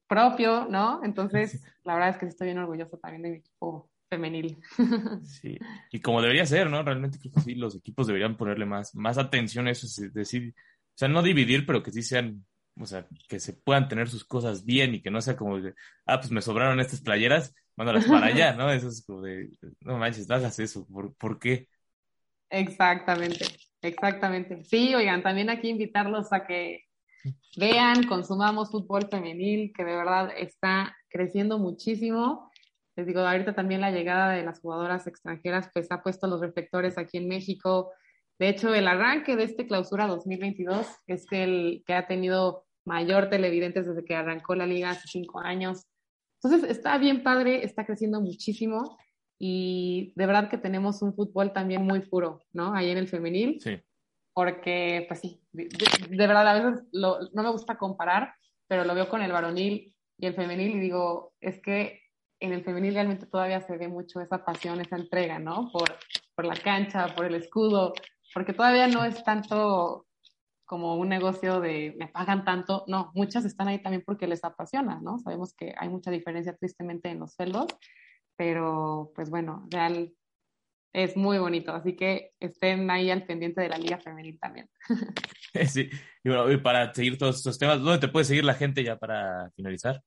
propio, 0.07 0.67
¿no? 0.69 1.01
Entonces, 1.03 1.63
la 1.85 1.95
verdad 1.95 2.11
es 2.11 2.19
que 2.19 2.27
estoy 2.27 2.49
bien 2.49 2.59
orgulloso 2.59 2.99
también 2.99 3.23
de 3.23 3.31
mi 3.31 3.37
equipo 3.37 3.91
femenil. 4.09 4.59
Sí, 5.25 5.59
y 5.91 6.01
como 6.01 6.21
debería 6.21 6.47
ser, 6.47 6.71
¿no? 6.71 6.83
Realmente 6.83 7.19
creo 7.19 7.33
que 7.33 7.41
sí, 7.41 7.55
los 7.55 7.75
equipos 7.75 8.07
deberían 8.07 8.37
ponerle 8.37 8.67
más, 8.67 8.95
más 8.95 9.19
atención 9.19 9.67
a 9.67 9.71
eso, 9.71 9.87
es 9.87 10.13
decir, 10.13 10.55
o 10.57 10.99
sea, 10.99 11.09
no 11.09 11.23
dividir, 11.23 11.67
pero 11.67 11.83
que 11.83 11.91
sí 11.91 12.03
sean 12.03 12.45
o 12.79 12.87
sea, 12.87 13.07
que 13.29 13.41
se 13.41 13.53
puedan 13.53 13.89
tener 13.89 14.09
sus 14.09 14.25
cosas 14.25 14.65
bien 14.65 14.95
y 14.95 15.03
que 15.03 15.11
no 15.11 15.21
sea 15.21 15.37
como 15.37 15.61
de, 15.61 15.75
ah, 16.07 16.19
pues 16.19 16.31
me 16.31 16.43
sobraron 16.43 16.81
estas 16.81 17.01
playeras, 17.01 17.55
mándalas 17.77 18.05
para 18.07 18.27
allá, 18.27 18.55
¿no? 18.55 18.71
Eso 18.71 18.89
es 18.89 19.05
como 19.05 19.23
de, 19.23 19.51
no 19.81 19.99
manches, 19.99 20.29
no 20.29 20.35
hagas 20.35 20.59
eso, 20.59 20.87
¿por, 20.87 21.15
¿por 21.15 21.39
qué? 21.39 21.69
Exactamente, 22.51 23.47
Exactamente. 23.83 24.65
Sí, 24.65 24.95
oigan, 24.95 25.23
también 25.23 25.49
aquí 25.49 25.69
invitarlos 25.69 26.33
a 26.33 26.45
que 26.45 26.85
vean, 27.57 28.05
consumamos 28.05 28.71
fútbol 28.71 29.09
femenil, 29.09 29.73
que 29.75 29.85
de 29.85 29.97
verdad 29.97 30.31
está 30.37 30.97
creciendo 31.09 31.59
muchísimo. 31.59 32.51
Les 32.97 33.07
digo, 33.07 33.21
ahorita 33.21 33.55
también 33.55 33.81
la 33.81 33.91
llegada 33.91 34.33
de 34.33 34.43
las 34.43 34.61
jugadoras 34.61 35.07
extranjeras, 35.07 35.71
pues 35.73 35.91
ha 35.93 36.03
puesto 36.03 36.27
los 36.27 36.41
reflectores 36.41 36.99
aquí 36.99 37.19
en 37.19 37.29
México. 37.29 37.93
De 38.39 38.49
hecho, 38.49 38.75
el 38.75 38.89
arranque 38.89 39.37
de 39.37 39.45
este 39.45 39.67
clausura 39.67 40.07
2022 40.07 40.87
es 41.07 41.27
el 41.31 41.85
que 41.87 41.95
ha 41.95 42.07
tenido 42.07 42.66
mayor 42.87 43.29
televidentes 43.29 43.87
desde 43.87 44.05
que 44.05 44.15
arrancó 44.15 44.55
la 44.55 44.67
liga 44.67 44.91
hace 44.91 45.09
cinco 45.09 45.41
años. 45.41 45.85
Entonces, 46.43 46.71
está 46.71 46.97
bien 46.99 47.23
padre, 47.23 47.65
está 47.65 47.85
creciendo 47.85 48.21
muchísimo 48.21 48.97
y 49.39 50.13
de 50.17 50.27
verdad 50.27 50.49
que 50.49 50.59
tenemos 50.59 51.03
un 51.03 51.15
fútbol 51.15 51.53
también 51.53 51.83
muy 51.83 52.01
puro, 52.01 52.45
¿no? 52.53 52.75
Ahí 52.75 52.91
en 52.91 52.99
el 52.99 53.09
femenil. 53.09 53.61
Sí. 53.61 53.81
Porque, 54.33 55.05
pues 55.09 55.21
sí, 55.21 55.41
de, 55.53 55.69
verdad 56.11 56.47
a 56.47 56.55
veces 56.55 56.85
no 56.93 57.43
me 57.43 57.51
gusta 57.51 57.79
comparar, 57.79 58.35
pero 58.69 58.85
lo 58.85 58.95
veo 58.95 59.09
con 59.09 59.23
el 59.23 59.33
varonil 59.33 59.95
y 60.19 60.27
el 60.27 60.35
femenil 60.35 60.77
y 60.77 60.81
digo, 60.81 61.33
es 61.41 61.61
que 61.61 62.03
en 62.41 62.53
el 62.53 62.63
femenil 62.63 62.95
realmente 62.95 63.27
todavía 63.27 63.63
se 63.63 63.77
ve 63.79 63.89
mucho 63.89 64.21
esa 64.21 64.45
pasión, 64.45 64.81
esa 64.81 64.97
entrega, 64.97 65.39
¿no? 65.39 65.71
Por, 65.73 65.97
por 66.35 66.45
la 66.45 66.55
cancha, 66.55 67.15
por 67.15 67.25
el 67.25 67.35
escudo, 67.35 67.95
porque 68.35 68.53
todavía 68.53 68.89
no 68.89 69.05
es 69.05 69.25
tanto 69.25 70.06
como 70.67 70.97
un 70.97 71.09
negocio 71.09 71.61
de 71.61 71.95
me 71.99 72.09
pagan 72.09 72.45
tanto, 72.45 72.85
no, 72.89 73.13
muchas 73.15 73.45
están 73.45 73.69
ahí 73.69 73.81
también 73.81 74.03
porque 74.05 74.27
les 74.27 74.45
apasiona, 74.45 75.01
¿no? 75.01 75.19
Sabemos 75.19 75.55
que 75.55 75.75
hay 75.79 75.89
mucha 75.89 76.11
diferencia 76.11 76.57
tristemente 76.57 77.09
en 77.09 77.21
los 77.21 77.35
sueldos, 77.35 77.67
pero 78.37 79.13
pues 79.15 79.31
bueno, 79.31 79.67
real 79.71 80.13
es 80.93 81.17
muy 81.17 81.39
bonito, 81.39 81.73
así 81.73 81.95
que 81.95 82.33
estén 82.41 82.91
ahí 82.91 83.11
al 83.11 83.25
pendiente 83.25 83.61
de 83.61 83.69
la 83.69 83.79
Liga 83.79 83.99
Femenil 83.99 84.39
también. 84.39 84.69
Sí, 85.69 85.89
y 86.23 86.29
bueno, 86.29 86.63
para 86.63 86.93
seguir 86.93 87.17
todos 87.17 87.37
estos 87.37 87.59
temas, 87.59 87.81
¿dónde 87.81 87.99
te 87.99 88.13
puede 88.13 88.25
seguir 88.25 88.45
la 88.45 88.55
gente 88.55 88.85
ya 88.85 88.97
para 88.97 89.51
finalizar? 89.53 90.03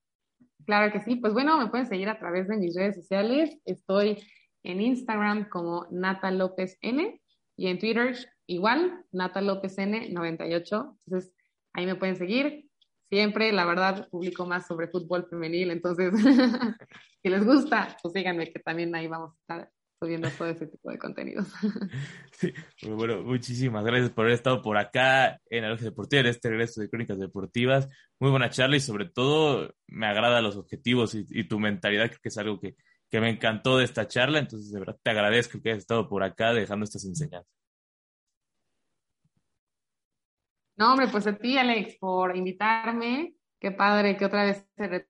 Claro 0.64 0.92
que 0.92 1.00
sí, 1.00 1.16
pues 1.16 1.32
bueno, 1.32 1.58
me 1.58 1.68
pueden 1.68 1.86
seguir 1.86 2.08
a 2.08 2.18
través 2.18 2.46
de 2.48 2.56
mis 2.56 2.76
redes 2.76 2.96
sociales, 2.96 3.58
estoy 3.64 4.18
en 4.62 4.80
Instagram 4.80 5.48
como 5.48 5.86
Nata 5.90 6.30
López 6.30 6.78
N 6.82 7.20
y 7.60 7.66
en 7.66 7.78
Twitter 7.78 8.16
igual, 8.46 9.04
Nata 9.12 9.42
López 9.42 9.76
N98, 9.76 10.96
entonces 11.04 11.34
ahí 11.74 11.84
me 11.84 11.94
pueden 11.94 12.16
seguir. 12.16 12.64
Siempre, 13.10 13.52
la 13.52 13.66
verdad, 13.66 14.08
publico 14.08 14.46
más 14.46 14.66
sobre 14.66 14.88
fútbol 14.88 15.26
femenil, 15.28 15.70
entonces, 15.70 16.14
si 17.22 17.28
les 17.28 17.44
gusta, 17.44 17.98
pues 18.02 18.14
síganme, 18.14 18.50
que 18.50 18.60
también 18.60 18.94
ahí 18.94 19.08
vamos 19.08 19.32
a 19.32 19.40
estar 19.40 19.70
subiendo 20.00 20.30
todo 20.30 20.48
ese 20.48 20.68
tipo 20.68 20.90
de 20.90 20.98
contenidos. 20.98 21.52
Bueno, 22.96 23.22
muchísimas 23.22 23.84
gracias 23.84 24.10
por 24.10 24.24
haber 24.24 24.36
estado 24.36 24.62
por 24.62 24.78
acá 24.78 25.38
en 25.50 25.64
Alogia 25.64 25.90
Deportiva, 25.90 26.20
en 26.20 26.28
este 26.28 26.48
regreso 26.48 26.80
de 26.80 26.88
Crónicas 26.88 27.18
Deportivas. 27.18 27.90
Muy 28.18 28.30
buena 28.30 28.48
charla 28.48 28.76
y 28.76 28.80
sobre 28.80 29.10
todo 29.10 29.74
me 29.86 30.06
agrada 30.06 30.40
los 30.40 30.56
objetivos 30.56 31.14
y, 31.14 31.44
tu 31.44 31.58
mentalidad, 31.58 32.06
creo 32.06 32.20
que 32.22 32.28
es 32.30 32.38
algo 32.38 32.58
que, 32.58 32.76
que, 33.10 33.20
me 33.20 33.30
encantó 33.30 33.78
de 33.78 33.84
esta 33.84 34.06
charla, 34.06 34.38
entonces 34.38 34.70
de 34.72 34.78
verdad 34.78 34.98
te 35.02 35.10
agradezco 35.10 35.60
que 35.60 35.70
hayas 35.70 35.80
estado 35.80 36.08
por 36.08 36.22
acá 36.22 36.52
dejando 36.52 36.84
estas 36.84 37.04
enseñanzas. 37.04 37.52
No, 40.76 40.92
hombre, 40.92 41.08
pues 41.08 41.26
a 41.26 41.36
ti, 41.36 41.58
Alex, 41.58 41.96
por 41.98 42.36
invitarme. 42.36 43.34
Qué 43.60 43.70
padre 43.70 44.16
que 44.16 44.24
otra 44.24 44.44
vez 44.44 44.66
se 44.76 45.06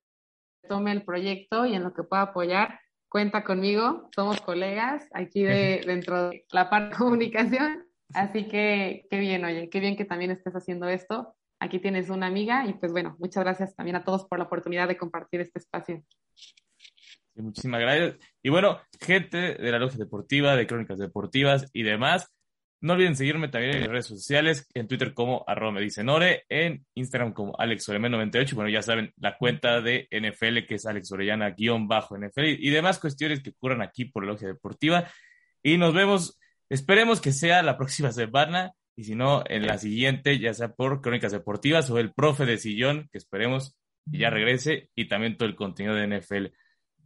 retome 0.65 0.93
el 0.93 1.05
proyecto 1.05 1.67
y 1.67 1.75
en 1.75 1.85
lo 1.85 1.95
que 1.95 2.03
pueda 2.03 2.23
apoyar 2.23 2.81
cuenta 3.11 3.45
conmigo, 3.45 4.09
somos 4.15 4.41
colegas 4.41 5.07
aquí 5.13 5.43
de, 5.43 5.83
dentro 5.87 6.31
de 6.31 6.47
la 6.53 6.71
parte 6.71 6.91
de 6.91 6.97
comunicación, 6.97 7.85
así 8.15 8.47
que 8.47 9.07
qué 9.11 9.19
bien, 9.19 9.45
oye, 9.45 9.69
qué 9.69 9.81
bien 9.81 9.97
que 9.97 10.07
también 10.07 10.31
estés 10.31 10.55
haciendo 10.55 10.89
esto. 10.89 11.35
Aquí 11.59 11.79
tienes 11.79 12.09
una 12.09 12.27
amiga 12.27 12.65
y 12.67 12.73
pues 12.75 12.93
bueno, 12.93 13.17
muchas 13.19 13.45
gracias 13.45 13.75
también 13.75 13.97
a 13.97 14.05
todos 14.05 14.25
por 14.25 14.39
la 14.39 14.47
oportunidad 14.47 14.89
de 14.89 14.97
compartir 14.97 15.41
este 15.43 15.59
espacio. 15.59 16.03
Muchísimas 17.40 17.81
gracias. 17.81 18.16
Y 18.42 18.50
bueno, 18.50 18.81
gente 19.00 19.55
de 19.55 19.70
la 19.70 19.79
Logia 19.79 19.98
Deportiva, 19.98 20.57
de 20.57 20.66
Crónicas 20.66 20.98
Deportivas 20.98 21.68
y 21.72 21.83
demás, 21.83 22.33
no 22.83 22.94
olviden 22.94 23.14
seguirme 23.14 23.48
también 23.48 23.74
en 23.74 23.81
mis 23.81 23.90
redes 23.90 24.07
sociales, 24.07 24.66
en 24.72 24.88
Twitter 24.88 25.12
como 25.12 25.44
arroba 25.46 25.72
me 25.72 25.83
dice 25.83 26.03
Nore, 26.03 26.44
en 26.48 26.87
Instagram 26.94 27.35
como 27.35 27.53
AlexOreme98, 27.55 28.55
bueno, 28.55 28.70
ya 28.70 28.81
saben, 28.81 29.12
la 29.16 29.37
cuenta 29.37 29.83
de 29.83 30.09
NFL 30.11 30.66
que 30.66 30.76
es 30.76 30.87
Alex 30.87 31.12
Orellana 31.12 31.50
guion 31.50 31.88
bajo 31.88 32.16
NFL 32.16 32.57
y 32.59 32.70
demás 32.70 32.98
cuestiones 32.98 33.42
que 33.42 33.50
ocurran 33.50 33.83
aquí 33.83 34.07
por 34.07 34.24
la 34.24 34.33
Logia 34.33 34.48
Deportiva. 34.48 35.07
Y 35.62 35.76
nos 35.76 35.92
vemos, 35.92 36.38
esperemos 36.70 37.20
que 37.20 37.33
sea 37.33 37.62
la 37.62 37.76
próxima 37.76 38.12
semana 38.12 38.72
y 38.96 39.05
si 39.05 39.14
no, 39.14 39.42
en 39.46 39.66
la 39.66 39.79
siguiente, 39.79 40.38
ya 40.38 40.55
sea 40.55 40.72
por 40.72 41.00
Crónicas 41.00 41.33
Deportivas 41.33 41.90
o 41.90 41.98
el 41.98 42.12
profe 42.12 42.44
de 42.46 42.59
sillón, 42.59 43.09
que 43.12 43.18
esperemos 43.18 43.76
ya 44.07 44.31
regrese 44.31 44.90
y 44.94 45.09
también 45.09 45.37
todo 45.37 45.48
el 45.48 45.57
contenido 45.57 45.94
de 45.94 46.07
NFL. 46.07 46.46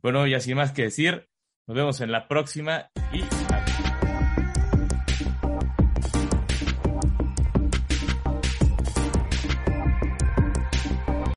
Bueno, 0.05 0.27
ya 0.27 0.39
sin 0.39 0.59
más 0.59 0.73
que 0.73 0.83
decir, 0.83 1.31
nos 1.67 1.75
vemos 1.75 2.03
en 2.03 2.13
la 2.13 2.29
próxima 2.29 2.91
y 3.11 3.23